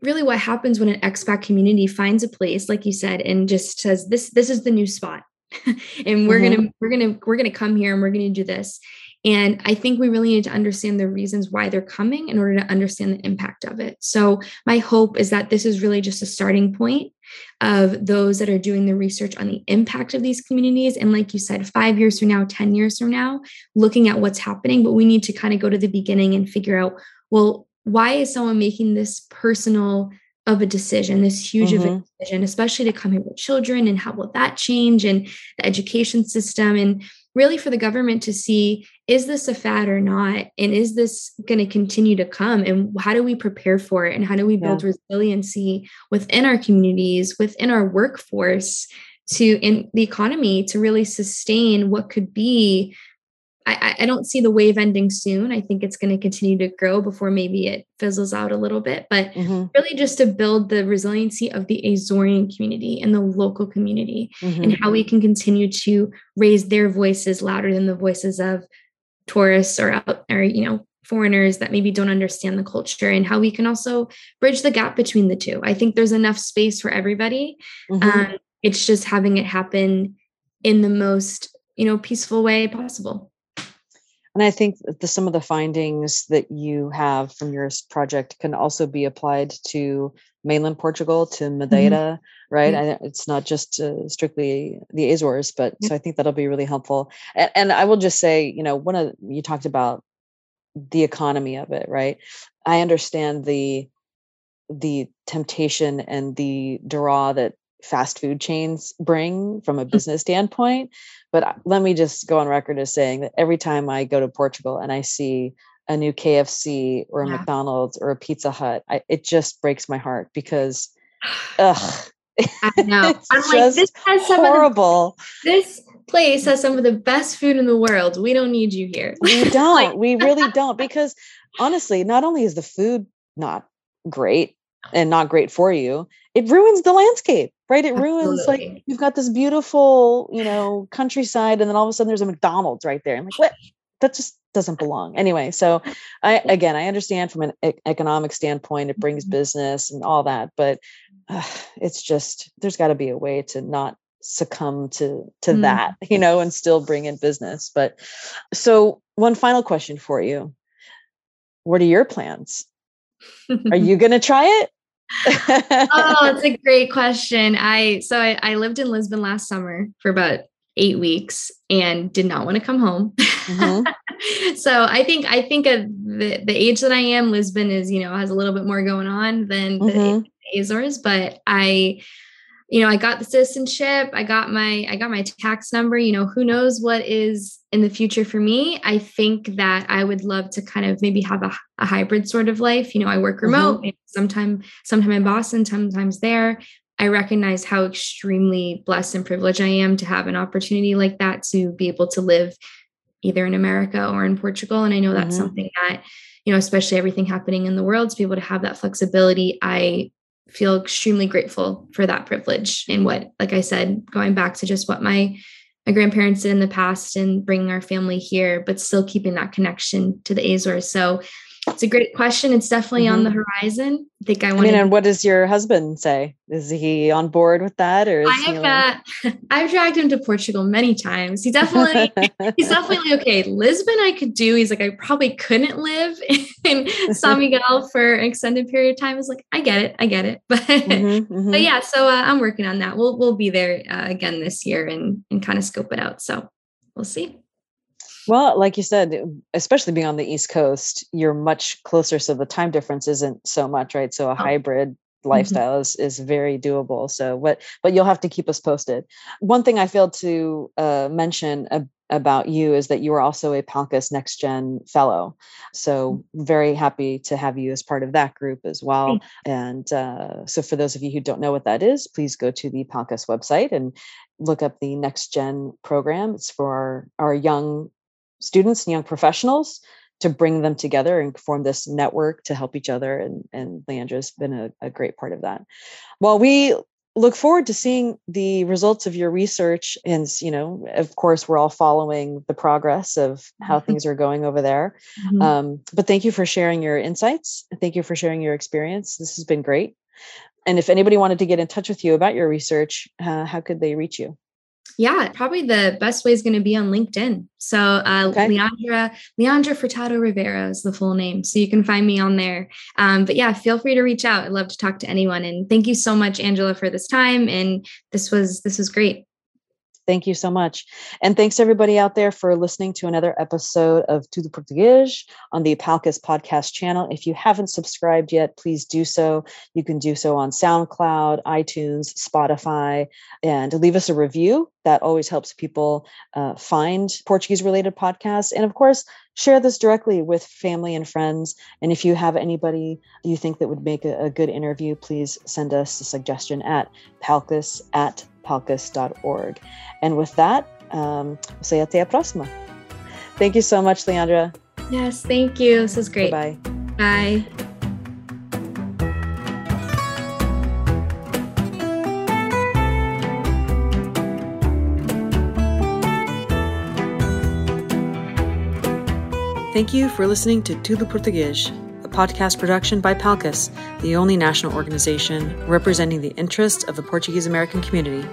really 0.00 0.22
what 0.22 0.38
happens 0.38 0.78
when 0.78 0.88
an 0.88 1.00
expat 1.00 1.42
community 1.42 1.86
finds 1.86 2.22
a 2.22 2.28
place 2.28 2.68
like 2.68 2.86
you 2.86 2.92
said 2.92 3.20
and 3.20 3.48
just 3.48 3.80
says 3.80 4.08
this 4.08 4.30
this 4.30 4.48
is 4.48 4.64
the 4.64 4.70
new 4.70 4.86
spot 4.86 5.24
and 6.06 6.28
we're 6.28 6.40
mm-hmm. 6.40 6.54
gonna 6.54 6.68
we're 6.80 6.90
gonna 6.90 7.18
we're 7.26 7.36
gonna 7.36 7.50
come 7.50 7.76
here 7.76 7.92
and 7.92 8.02
we're 8.02 8.10
gonna 8.10 8.30
do 8.30 8.44
this. 8.44 8.80
And 9.24 9.60
i 9.64 9.74
think 9.74 9.98
we 9.98 10.08
really 10.08 10.28
need 10.28 10.44
to 10.44 10.50
understand 10.50 11.00
the 11.00 11.08
reasons 11.08 11.50
why 11.50 11.68
they're 11.68 11.82
coming 11.82 12.28
in 12.28 12.38
order 12.38 12.60
to 12.60 12.70
understand 12.70 13.14
the 13.14 13.26
impact 13.26 13.64
of 13.64 13.80
it. 13.80 13.96
So 14.00 14.40
my 14.64 14.78
hope 14.78 15.18
is 15.18 15.30
that 15.30 15.50
this 15.50 15.64
is 15.66 15.82
really 15.82 16.00
just 16.00 16.22
a 16.22 16.26
starting 16.26 16.72
point 16.72 17.12
of 17.60 18.06
those 18.06 18.38
that 18.38 18.48
are 18.48 18.58
doing 18.58 18.86
the 18.86 18.94
research 18.94 19.36
on 19.36 19.48
the 19.48 19.64
impact 19.66 20.14
of 20.14 20.22
these 20.22 20.40
communities. 20.40 20.96
And 20.96 21.12
like 21.12 21.34
you 21.34 21.40
said 21.40 21.66
5 21.66 21.98
years 21.98 22.20
from 22.20 22.28
now 22.28 22.46
10 22.48 22.74
years 22.74 22.98
from 22.98 23.10
now 23.10 23.40
looking 23.74 24.08
at 24.08 24.20
what's 24.20 24.38
happening 24.38 24.84
but 24.84 24.92
we 24.92 25.04
need 25.04 25.24
to 25.24 25.32
kind 25.32 25.52
of 25.52 25.60
go 25.60 25.68
to 25.68 25.78
the 25.78 25.88
beginning 25.88 26.34
and 26.34 26.48
figure 26.48 26.78
out 26.78 27.00
well 27.30 27.66
why 27.84 28.12
is 28.12 28.32
someone 28.32 28.58
making 28.58 28.94
this 28.94 29.26
personal 29.30 30.10
of 30.48 30.62
a 30.62 30.66
decision, 30.66 31.22
this 31.22 31.52
huge 31.52 31.70
mm-hmm. 31.70 31.82
of 31.82 31.84
a 31.84 31.88
mm-hmm. 31.88 32.04
decision, 32.18 32.42
especially 32.42 32.86
to 32.86 32.92
come 32.92 33.12
here 33.12 33.20
with 33.20 33.36
children 33.36 33.86
and 33.86 33.98
how 33.98 34.12
will 34.12 34.32
that 34.32 34.56
change 34.56 35.04
and 35.04 35.26
the 35.58 35.66
education 35.66 36.24
system 36.24 36.74
and 36.74 37.04
really 37.34 37.58
for 37.58 37.68
the 37.68 37.76
government 37.76 38.22
to 38.22 38.32
see 38.32 38.86
is 39.06 39.26
this 39.26 39.46
a 39.46 39.54
fad 39.54 39.88
or 39.88 40.00
not 40.00 40.46
and 40.56 40.72
is 40.72 40.96
this 40.96 41.34
going 41.46 41.58
to 41.58 41.66
continue 41.66 42.16
to 42.16 42.24
come 42.24 42.62
and 42.62 42.90
how 42.98 43.12
do 43.12 43.22
we 43.22 43.34
prepare 43.34 43.78
for 43.78 44.06
it 44.06 44.16
and 44.16 44.24
how 44.24 44.34
do 44.34 44.46
we 44.46 44.56
build 44.56 44.82
yeah. 44.82 44.90
resiliency 45.10 45.88
within 46.10 46.44
our 46.44 46.58
communities 46.58 47.36
within 47.38 47.70
our 47.70 47.86
workforce 47.86 48.88
to 49.28 49.44
in 49.44 49.90
the 49.92 50.02
economy 50.02 50.64
to 50.64 50.80
really 50.80 51.04
sustain 51.04 51.90
what 51.90 52.10
could 52.10 52.32
be 52.32 52.96
I, 53.74 53.96
I 54.00 54.06
don't 54.06 54.26
see 54.26 54.40
the 54.40 54.50
wave 54.50 54.78
ending 54.78 55.10
soon. 55.10 55.52
I 55.52 55.60
think 55.60 55.82
it's 55.82 55.96
going 55.96 56.10
to 56.10 56.20
continue 56.20 56.56
to 56.58 56.68
grow 56.68 57.00
before 57.00 57.30
maybe 57.30 57.66
it 57.66 57.86
fizzles 57.98 58.32
out 58.32 58.52
a 58.52 58.56
little 58.56 58.80
bit, 58.80 59.06
but 59.10 59.32
mm-hmm. 59.32 59.66
really 59.74 59.94
just 59.94 60.18
to 60.18 60.26
build 60.26 60.68
the 60.68 60.86
resiliency 60.86 61.50
of 61.50 61.66
the 61.66 61.82
Azorean 61.84 62.54
community 62.54 63.00
and 63.00 63.14
the 63.14 63.20
local 63.20 63.66
community 63.66 64.30
mm-hmm. 64.40 64.62
and 64.62 64.78
how 64.80 64.90
we 64.90 65.04
can 65.04 65.20
continue 65.20 65.70
to 65.70 66.10
raise 66.36 66.68
their 66.68 66.88
voices 66.88 67.42
louder 67.42 67.72
than 67.72 67.86
the 67.86 67.94
voices 67.94 68.40
of 68.40 68.64
tourists 69.26 69.78
or 69.78 69.92
out 69.92 70.24
or 70.30 70.42
you 70.42 70.64
know 70.64 70.86
foreigners 71.04 71.58
that 71.58 71.72
maybe 71.72 71.90
don't 71.90 72.10
understand 72.10 72.58
the 72.58 72.64
culture 72.64 73.10
and 73.10 73.26
how 73.26 73.40
we 73.40 73.50
can 73.50 73.66
also 73.66 74.08
bridge 74.40 74.62
the 74.62 74.70
gap 74.70 74.94
between 74.94 75.28
the 75.28 75.36
two. 75.36 75.60
I 75.62 75.72
think 75.72 75.94
there's 75.94 76.12
enough 76.12 76.38
space 76.38 76.80
for 76.80 76.90
everybody. 76.90 77.56
Mm-hmm. 77.90 78.08
Um, 78.08 78.38
it's 78.62 78.86
just 78.86 79.04
having 79.04 79.38
it 79.38 79.46
happen 79.46 80.16
in 80.62 80.82
the 80.82 80.88
most 80.88 81.56
you 81.76 81.84
know 81.84 81.98
peaceful 81.98 82.42
way 82.42 82.68
possible. 82.68 83.30
And 84.38 84.44
I 84.44 84.52
think 84.52 84.76
the, 85.00 85.08
some 85.08 85.26
of 85.26 85.32
the 85.32 85.40
findings 85.40 86.26
that 86.26 86.48
you 86.48 86.90
have 86.90 87.34
from 87.34 87.52
your 87.52 87.68
project 87.90 88.38
can 88.38 88.54
also 88.54 88.86
be 88.86 89.04
applied 89.04 89.52
to 89.70 90.14
mainland 90.44 90.78
Portugal, 90.78 91.26
to 91.26 91.44
mm-hmm. 91.44 91.58
Madeira, 91.58 92.20
mm-hmm. 92.20 92.54
right? 92.54 92.72
Mm-hmm. 92.72 93.04
it's 93.04 93.26
not 93.26 93.44
just 93.44 93.80
uh, 93.80 94.08
strictly 94.08 94.78
the 94.90 95.10
Azores, 95.10 95.50
but 95.50 95.74
so 95.82 95.92
I 95.92 95.98
think 95.98 96.14
that'll 96.14 96.30
be 96.30 96.46
really 96.46 96.66
helpful. 96.66 97.10
And, 97.34 97.50
and 97.56 97.72
I 97.72 97.84
will 97.86 97.96
just 97.96 98.20
say, 98.20 98.46
you 98.46 98.62
know, 98.62 98.76
one 98.76 98.94
of 98.94 99.12
you 99.20 99.42
talked 99.42 99.66
about 99.66 100.04
the 100.76 101.02
economy 101.02 101.56
of 101.56 101.72
it, 101.72 101.88
right? 101.88 102.18
I 102.64 102.80
understand 102.80 103.44
the 103.44 103.88
the 104.70 105.08
temptation 105.26 105.98
and 105.98 106.36
the 106.36 106.78
draw 106.86 107.32
that 107.32 107.54
fast 107.82 108.20
food 108.20 108.40
chains 108.40 108.92
bring 109.00 109.62
from 109.62 109.78
a 109.78 109.84
mm. 109.86 109.90
business 109.90 110.20
standpoint. 110.20 110.90
But 111.32 111.42
uh, 111.42 111.54
let 111.64 111.82
me 111.82 111.94
just 111.94 112.26
go 112.26 112.38
on 112.38 112.48
record 112.48 112.78
as 112.78 112.92
saying 112.92 113.20
that 113.20 113.32
every 113.36 113.58
time 113.58 113.88
I 113.90 114.04
go 114.04 114.20
to 114.20 114.28
Portugal 114.28 114.78
and 114.78 114.92
I 114.92 115.02
see 115.02 115.54
a 115.88 115.96
new 115.96 116.12
KFC 116.12 117.06
or 117.10 117.22
a 117.22 117.28
yeah. 117.28 117.36
McDonald's 117.36 117.96
or 117.98 118.10
a 118.10 118.16
Pizza 118.16 118.50
Hut, 118.50 118.84
I, 118.88 119.02
it 119.08 119.24
just 119.24 119.60
breaks 119.60 119.88
my 119.88 119.98
heart 119.98 120.30
because, 120.32 120.88
ugh. 121.58 122.10
I 122.62 122.82
know. 122.82 123.14
I'm 123.32 123.42
like, 123.48 123.74
this 123.74 123.90
has 124.06 124.26
some 124.26 124.44
horrible. 124.44 125.16
The, 125.44 125.50
this 125.50 125.82
place 126.06 126.44
has 126.44 126.60
some 126.60 126.78
of 126.78 126.84
the 126.84 126.92
best 126.92 127.36
food 127.36 127.56
in 127.56 127.66
the 127.66 127.76
world. 127.76 128.20
We 128.20 128.32
don't 128.32 128.52
need 128.52 128.72
you 128.72 128.88
here. 128.92 129.16
We 129.22 129.50
don't. 129.50 129.74
like, 129.74 129.94
we 129.96 130.14
really 130.16 130.50
don't. 130.52 130.78
Because 130.78 131.14
honestly, 131.58 132.04
not 132.04 132.24
only 132.24 132.44
is 132.44 132.54
the 132.54 132.62
food 132.62 133.06
not 133.36 133.66
great 134.08 134.56
and 134.92 135.10
not 135.10 135.28
great 135.28 135.50
for 135.50 135.72
you, 135.72 136.08
it 136.34 136.48
ruins 136.48 136.82
the 136.82 136.92
landscape 136.92 137.52
right? 137.68 137.84
It 137.84 137.94
ruins 137.94 138.44
like 138.46 138.82
you've 138.86 138.98
got 138.98 139.14
this 139.14 139.28
beautiful 139.28 140.28
you 140.32 140.44
know 140.44 140.88
countryside 140.90 141.60
and 141.60 141.68
then 141.68 141.76
all 141.76 141.84
of 141.84 141.90
a 141.90 141.92
sudden 141.92 142.08
there's 142.08 142.20
a 142.20 142.26
mcdonald's 142.26 142.84
right 142.84 143.02
there. 143.04 143.16
I'm 143.16 143.24
like 143.24 143.38
what? 143.38 143.52
That 144.00 144.14
just 144.14 144.38
doesn't 144.54 144.78
belong. 144.78 145.16
Anyway 145.16 145.50
so 145.50 145.82
i 146.22 146.38
again 146.46 146.74
i 146.74 146.88
understand 146.88 147.30
from 147.30 147.42
an 147.42 147.72
economic 147.86 148.32
standpoint 148.32 148.90
it 148.90 148.98
brings 148.98 149.24
mm-hmm. 149.24 149.32
business 149.32 149.90
and 149.90 150.02
all 150.02 150.22
that 150.22 150.50
but 150.56 150.80
uh, 151.28 151.42
it's 151.76 152.02
just 152.02 152.50
there's 152.58 152.76
got 152.76 152.88
to 152.88 152.94
be 152.94 153.10
a 153.10 153.18
way 153.18 153.42
to 153.42 153.60
not 153.60 153.96
succumb 154.20 154.88
to 154.88 155.30
to 155.42 155.52
mm. 155.52 155.60
that 155.60 155.94
you 156.10 156.18
know 156.18 156.40
and 156.40 156.52
still 156.52 156.80
bring 156.80 157.04
in 157.04 157.16
business 157.16 157.70
but 157.72 158.00
so 158.52 159.00
one 159.18 159.34
final 159.34 159.64
question 159.64 159.98
for 159.98 160.22
you. 160.22 160.54
What 161.64 161.80
are 161.80 161.86
your 161.86 162.04
plans? 162.04 162.66
Are 163.50 163.76
you 163.76 163.96
going 164.02 164.12
to 164.12 164.20
try 164.20 164.44
it 164.44 164.70
oh, 165.26 166.32
it's 166.34 166.44
a 166.44 166.56
great 166.58 166.92
question. 166.92 167.56
I 167.58 168.00
so 168.00 168.20
I, 168.20 168.38
I 168.42 168.54
lived 168.56 168.78
in 168.78 168.90
Lisbon 168.90 169.20
last 169.20 169.48
summer 169.48 169.88
for 169.98 170.10
about 170.10 170.40
eight 170.76 170.98
weeks 170.98 171.50
and 171.68 172.12
did 172.12 172.26
not 172.26 172.46
want 172.46 172.56
to 172.56 172.64
come 172.64 172.78
home. 172.78 173.12
Mm-hmm. 173.18 174.54
so 174.56 174.84
I 174.84 175.04
think 175.04 175.26
I 175.26 175.42
think 175.42 175.66
of 175.66 175.86
the, 175.88 176.42
the 176.44 176.54
age 176.54 176.80
that 176.80 176.92
I 176.92 177.00
am, 177.00 177.30
Lisbon 177.30 177.70
is, 177.70 177.90
you 177.90 178.00
know, 178.00 178.16
has 178.16 178.30
a 178.30 178.34
little 178.34 178.54
bit 178.54 178.64
more 178.64 178.82
going 178.82 179.06
on 179.06 179.48
than 179.48 179.78
mm-hmm. 179.78 180.22
the 180.52 180.60
Azores, 180.60 180.98
but 180.98 181.40
I 181.46 182.02
you 182.68 182.80
know, 182.80 182.88
I 182.88 182.96
got 182.96 183.18
the 183.18 183.24
citizenship, 183.24 184.10
I 184.12 184.24
got 184.24 184.50
my 184.50 184.86
I 184.90 184.96
got 184.96 185.10
my 185.10 185.22
tax 185.22 185.72
number, 185.72 185.96
you 185.96 186.12
know, 186.12 186.26
who 186.26 186.44
knows 186.44 186.80
what 186.80 187.04
is 187.06 187.58
in 187.72 187.80
the 187.80 187.88
future 187.88 188.24
for 188.24 188.38
me. 188.38 188.78
I 188.84 188.98
think 188.98 189.56
that 189.56 189.86
I 189.88 190.04
would 190.04 190.22
love 190.22 190.50
to 190.50 190.62
kind 190.62 190.84
of 190.84 191.00
maybe 191.00 191.22
have 191.22 191.42
a, 191.42 191.50
a 191.78 191.86
hybrid 191.86 192.28
sort 192.28 192.48
of 192.48 192.60
life. 192.60 192.94
You 192.94 193.02
know, 193.02 193.08
I 193.08 193.18
work 193.18 193.40
remote, 193.40 193.82
mm-hmm. 193.82 193.90
sometime 194.06 194.62
sometime 194.84 195.12
in 195.12 195.24
Boston, 195.24 195.64
sometimes 195.64 196.20
there. 196.20 196.60
I 196.98 197.08
recognize 197.08 197.64
how 197.64 197.84
extremely 197.84 198.82
blessed 198.84 199.14
and 199.14 199.24
privileged 199.24 199.60
I 199.60 199.68
am 199.68 199.96
to 199.98 200.06
have 200.06 200.26
an 200.26 200.36
opportunity 200.36 200.94
like 200.94 201.18
that 201.18 201.44
to 201.44 201.72
be 201.72 201.88
able 201.88 202.08
to 202.08 202.20
live 202.20 202.54
either 203.22 203.46
in 203.46 203.54
America 203.54 204.10
or 204.10 204.24
in 204.24 204.36
Portugal. 204.36 204.84
And 204.84 204.92
I 204.92 204.98
know 204.98 205.14
that's 205.14 205.36
mm-hmm. 205.36 205.44
something 205.44 205.70
that, 205.76 206.02
you 206.44 206.52
know, 206.52 206.58
especially 206.58 206.98
everything 206.98 207.24
happening 207.24 207.66
in 207.66 207.76
the 207.76 207.84
world, 207.84 208.10
to 208.10 208.16
be 208.16 208.24
able 208.24 208.34
to 208.34 208.42
have 208.42 208.62
that 208.62 208.78
flexibility, 208.78 209.58
I 209.62 210.10
feel 210.50 210.80
extremely 210.80 211.26
grateful 211.26 211.88
for 211.92 212.06
that 212.06 212.26
privilege 212.26 212.84
and 212.88 213.04
what 213.04 213.32
like 213.38 213.52
i 213.52 213.60
said 213.60 214.04
going 214.10 214.34
back 214.34 214.54
to 214.54 214.66
just 214.66 214.88
what 214.88 215.02
my 215.02 215.36
my 215.88 215.92
grandparents 215.92 216.42
did 216.42 216.50
in 216.50 216.60
the 216.60 216.68
past 216.68 217.16
and 217.16 217.46
bringing 217.46 217.70
our 217.70 217.80
family 217.80 218.18
here 218.18 218.62
but 218.66 218.78
still 218.78 219.02
keeping 219.02 219.34
that 219.34 219.52
connection 219.52 220.20
to 220.24 220.34
the 220.34 220.54
azores. 220.54 220.92
So 220.92 221.22
it's 221.72 221.82
a 221.82 221.86
great 221.86 222.14
question. 222.14 222.52
It's 222.52 222.68
definitely 222.68 223.04
mm-hmm. 223.04 223.14
on 223.14 223.24
the 223.24 223.30
mm-hmm. 223.30 223.40
horizon. 223.62 224.06
I 224.22 224.24
think 224.24 224.44
I 224.44 224.48
want. 224.48 224.60
I 224.60 224.62
mean, 224.62 224.74
and 224.74 224.90
what 224.90 225.04
does 225.04 225.24
your 225.24 225.46
husband 225.46 226.00
say? 226.00 226.34
Is 226.48 226.70
he 226.70 227.10
on 227.10 227.28
board 227.28 227.62
with 227.62 227.76
that, 227.76 228.08
or 228.08 228.24
I 228.26 228.32
have 228.46 228.64
uh, 229.24 229.32
I've 229.50 229.70
dragged 229.70 229.96
him 229.96 230.08
to 230.08 230.18
Portugal 230.18 230.64
many 230.64 230.94
times. 230.94 231.44
He 231.44 231.50
definitely 231.50 232.12
he's 232.56 232.68
definitely 232.68 233.12
okay. 233.20 233.44
Lisbon, 233.44 233.96
I 234.00 234.12
could 234.18 234.34
do. 234.34 234.54
He's 234.54 234.70
like, 234.70 234.80
I 234.80 234.90
probably 234.90 235.34
couldn't 235.34 235.78
live 235.78 236.18
in 236.64 236.88
San 237.14 237.38
Miguel 237.38 237.88
for 237.88 238.14
an 238.14 238.24
extended 238.24 238.68
period 238.68 238.92
of 238.92 239.00
time. 239.00 239.16
He's 239.16 239.28
like, 239.28 239.44
I 239.52 239.60
get 239.60 239.82
it, 239.82 239.96
I 239.98 240.06
get 240.06 240.24
it, 240.24 240.42
but 240.48 240.60
mm-hmm, 240.60 241.32
mm-hmm. 241.32 241.50
but 241.50 241.60
yeah. 241.60 241.80
So 241.80 242.08
uh, 242.08 242.22
I'm 242.24 242.40
working 242.40 242.66
on 242.66 242.80
that. 242.80 242.96
We'll 242.96 243.18
we'll 243.18 243.36
be 243.36 243.50
there 243.50 243.82
uh, 243.88 244.06
again 244.08 244.40
this 244.40 244.66
year 244.66 244.86
and 244.86 245.24
and 245.30 245.42
kind 245.42 245.58
of 245.58 245.64
scope 245.64 245.92
it 245.92 246.00
out. 246.00 246.20
So 246.20 246.48
we'll 246.94 247.04
see. 247.04 247.38
Well, 248.28 248.58
like 248.58 248.76
you 248.76 248.82
said, 248.82 249.40
especially 249.54 249.94
being 249.94 250.06
on 250.06 250.16
the 250.16 250.30
East 250.30 250.50
Coast, 250.50 251.06
you're 251.12 251.34
much 251.34 251.82
closer. 251.82 252.18
So 252.18 252.34
the 252.34 252.46
time 252.46 252.70
difference 252.70 253.08
isn't 253.08 253.46
so 253.46 253.66
much, 253.66 253.94
right? 253.94 254.12
So 254.12 254.28
a 254.28 254.32
oh. 254.32 254.34
hybrid 254.34 254.90
mm-hmm. 254.90 255.28
lifestyle 255.28 255.80
mm-hmm. 255.80 255.80
is, 255.80 255.96
is 255.96 256.18
very 256.18 256.58
doable. 256.58 257.10
So 257.10 257.36
what, 257.36 257.62
but 257.82 257.94
you'll 257.94 258.04
have 258.04 258.20
to 258.20 258.28
keep 258.28 258.48
us 258.48 258.60
posted. 258.60 259.04
One 259.40 259.62
thing 259.62 259.78
I 259.78 259.86
failed 259.86 260.12
to 260.14 260.70
uh, 260.76 261.08
mention 261.10 261.88
about 262.10 262.48
you 262.48 262.74
is 262.74 262.86
that 262.86 263.00
you 263.00 263.12
are 263.12 263.20
also 263.20 263.52
a 263.52 263.62
PALCUS 263.62 264.10
Next 264.10 264.36
Gen 264.36 264.80
Fellow. 264.86 265.36
So 265.74 266.24
mm. 266.34 266.46
very 266.46 266.74
happy 266.74 267.18
to 267.20 267.36
have 267.36 267.58
you 267.58 267.72
as 267.72 267.82
part 267.82 268.02
of 268.02 268.12
that 268.12 268.34
group 268.34 268.60
as 268.64 268.82
well. 268.82 269.20
And 269.44 269.90
uh, 269.92 270.46
so 270.46 270.62
for 270.62 270.76
those 270.76 270.96
of 270.96 271.02
you 271.02 271.10
who 271.10 271.20
don't 271.20 271.40
know 271.40 271.52
what 271.52 271.64
that 271.64 271.82
is, 271.82 272.06
please 272.06 272.36
go 272.36 272.50
to 272.50 272.70
the 272.70 272.84
PALCUS 272.84 273.26
website 273.26 273.72
and 273.72 273.94
look 274.38 274.62
up 274.62 274.78
the 274.80 274.94
Next 274.96 275.34
Gen 275.34 275.72
program. 275.82 276.34
It's 276.34 276.50
for 276.50 276.74
our, 277.18 277.26
our 277.26 277.34
young 277.34 277.90
students 278.40 278.86
and 278.86 278.92
young 278.92 279.02
professionals 279.02 279.80
to 280.20 280.28
bring 280.28 280.62
them 280.62 280.74
together 280.74 281.20
and 281.20 281.38
form 281.38 281.62
this 281.62 281.86
network 281.86 282.42
to 282.44 282.54
help 282.54 282.74
each 282.74 282.88
other. 282.88 283.18
And, 283.18 283.48
and 283.52 283.82
Leandra's 283.86 284.32
been 284.32 284.52
a, 284.52 284.72
a 284.80 284.90
great 284.90 285.16
part 285.16 285.32
of 285.32 285.42
that. 285.42 285.64
While 286.18 286.38
we 286.38 286.74
look 287.18 287.34
forward 287.34 287.66
to 287.66 287.74
seeing 287.74 288.18
the 288.28 288.64
results 288.64 289.06
of 289.06 289.16
your 289.16 289.30
research 289.30 289.98
and 290.04 290.26
you 290.40 290.50
know 290.50 290.86
of 290.94 291.16
course 291.16 291.48
we're 291.48 291.58
all 291.58 291.68
following 291.68 292.44
the 292.46 292.54
progress 292.54 293.16
of 293.16 293.50
how 293.60 293.78
mm-hmm. 293.78 293.86
things 293.92 294.06
are 294.06 294.14
going 294.14 294.44
over 294.44 294.62
there 294.62 294.96
mm-hmm. 295.26 295.42
um, 295.42 295.80
but 295.92 296.06
thank 296.06 296.24
you 296.24 296.30
for 296.30 296.46
sharing 296.46 296.82
your 296.82 296.96
insights 296.96 297.64
thank 297.80 297.96
you 297.96 298.02
for 298.02 298.14
sharing 298.14 298.40
your 298.40 298.54
experience 298.54 299.16
this 299.16 299.36
has 299.36 299.44
been 299.44 299.62
great 299.62 299.96
and 300.64 300.78
if 300.78 300.88
anybody 300.88 301.16
wanted 301.16 301.40
to 301.40 301.46
get 301.46 301.58
in 301.58 301.66
touch 301.66 301.88
with 301.88 302.04
you 302.04 302.14
about 302.14 302.34
your 302.34 302.48
research 302.48 303.08
uh, 303.20 303.44
how 303.44 303.60
could 303.60 303.80
they 303.80 303.96
reach 303.96 304.18
you 304.18 304.38
yeah, 304.96 305.30
probably 305.34 305.62
the 305.62 305.96
best 306.00 306.24
way 306.24 306.32
is 306.32 306.42
going 306.42 306.54
to 306.54 306.60
be 306.60 306.74
on 306.76 306.90
LinkedIn. 306.90 307.46
So 307.58 307.78
uh, 307.78 308.26
okay. 308.28 308.48
Leandra 308.48 309.14
Leandra 309.38 309.76
Furtado 309.76 310.20
Rivera 310.20 310.70
is 310.70 310.82
the 310.82 310.92
full 310.92 311.14
name, 311.14 311.44
so 311.44 311.58
you 311.58 311.68
can 311.68 311.84
find 311.84 312.06
me 312.06 312.18
on 312.18 312.36
there. 312.36 312.68
Um, 312.96 313.24
but 313.24 313.36
yeah, 313.36 313.52
feel 313.52 313.78
free 313.78 313.94
to 313.94 314.02
reach 314.02 314.24
out. 314.24 314.44
I'd 314.44 314.52
love 314.52 314.68
to 314.68 314.76
talk 314.76 314.98
to 315.00 315.08
anyone. 315.08 315.44
And 315.44 315.68
thank 315.68 315.86
you 315.86 315.94
so 315.94 316.14
much, 316.14 316.40
Angela, 316.40 316.74
for 316.74 316.90
this 316.90 317.06
time. 317.06 317.48
And 317.48 317.86
this 318.12 318.30
was 318.30 318.62
this 318.62 318.78
was 318.78 318.88
great. 318.88 319.24
Thank 320.08 320.26
you 320.26 320.32
so 320.32 320.50
much. 320.50 320.86
And 321.20 321.36
thanks 321.36 321.60
everybody 321.60 321.98
out 321.98 322.14
there 322.14 322.32
for 322.32 322.56
listening 322.56 322.94
to 322.94 323.06
another 323.06 323.38
episode 323.38 324.06
of 324.08 324.24
Tudo 324.30 324.48
Português 324.48 325.24
on 325.52 325.64
the 325.64 325.76
PALCUS 325.76 326.18
podcast 326.18 326.72
channel. 326.72 327.08
If 327.10 327.26
you 327.26 327.34
haven't 327.34 327.66
subscribed 327.66 328.32
yet, 328.32 328.56
please 328.56 328.86
do 328.86 329.04
so. 329.04 329.44
You 329.74 329.84
can 329.84 329.98
do 329.98 330.14
so 330.14 330.38
on 330.38 330.48
SoundCloud, 330.48 331.42
iTunes, 331.42 332.14
Spotify, 332.14 333.08
and 333.42 333.70
leave 333.74 333.96
us 333.96 334.08
a 334.08 334.14
review. 334.14 334.70
That 334.84 335.02
always 335.02 335.28
helps 335.28 335.52
people 335.52 336.06
uh, 336.34 336.54
find 336.54 337.10
Portuguese 337.26 337.62
related 337.62 337.96
podcasts. 337.96 338.52
And 338.52 338.64
of 338.64 338.74
course, 338.74 339.04
share 339.34 339.60
this 339.60 339.78
directly 339.78 340.22
with 340.22 340.44
family 340.44 340.94
and 340.94 341.08
friends. 341.08 341.54
And 341.82 341.92
if 341.92 342.04
you 342.04 342.14
have 342.14 342.36
anybody 342.36 343.00
you 343.24 343.36
think 343.36 343.58
that 343.58 343.68
would 343.68 343.84
make 343.84 344.04
a, 344.04 344.18
a 344.24 344.30
good 344.30 344.48
interview, 344.48 344.94
please 344.94 345.38
send 345.44 345.74
us 345.74 346.00
a 346.00 346.04
suggestion 346.04 346.62
at 346.62 346.90
palcus 347.20 347.82
at 347.92 348.24
palcus.org. 348.44 349.58
And 350.02 350.16
with 350.16 350.34
that, 350.36 350.66
um, 350.90 351.38
say 351.60 351.78
até 351.78 352.00
a 352.02 352.06
próxima. 352.06 352.48
Thank 353.36 353.54
you 353.54 353.62
so 353.62 353.82
much, 353.82 354.04
Leandra. 354.06 354.54
Yes, 354.90 355.22
thank 355.22 355.60
you. 355.60 355.82
This 355.82 355.96
is 355.96 356.08
great. 356.08 356.30
Bye. 356.30 356.56
Bye. 356.96 357.67
Thank 369.78 369.94
you 369.94 370.08
for 370.08 370.26
listening 370.26 370.64
to 370.64 370.74
Tudo 370.74 371.08
Português 371.08 371.70
a 372.04 372.08
podcast 372.08 372.58
production 372.58 373.00
by 373.00 373.14
PALCUS, 373.14 373.70
the 374.00 374.16
only 374.16 374.36
national 374.36 374.74
organization 374.74 375.56
representing 375.68 376.20
the 376.20 376.30
interests 376.30 376.82
of 376.82 376.96
the 376.96 377.02
Portuguese 377.04 377.46
American 377.46 377.80
community. 377.80 378.28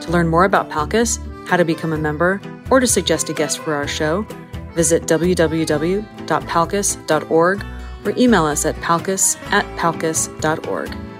To 0.00 0.10
learn 0.10 0.28
more 0.28 0.44
about 0.44 0.70
PALCUS, 0.70 1.18
how 1.46 1.58
to 1.58 1.64
become 1.66 1.92
a 1.92 1.98
member, 1.98 2.40
or 2.70 2.80
to 2.80 2.86
suggest 2.86 3.28
a 3.28 3.34
guest 3.34 3.58
for 3.58 3.74
our 3.74 3.86
show, 3.86 4.22
visit 4.72 5.02
www.palcus.org 5.02 7.64
or 8.06 8.14
email 8.16 8.46
us 8.46 8.64
at 8.64 8.76
palcus 8.76 9.36
at 9.52 9.66
palcus.org. 9.76 11.13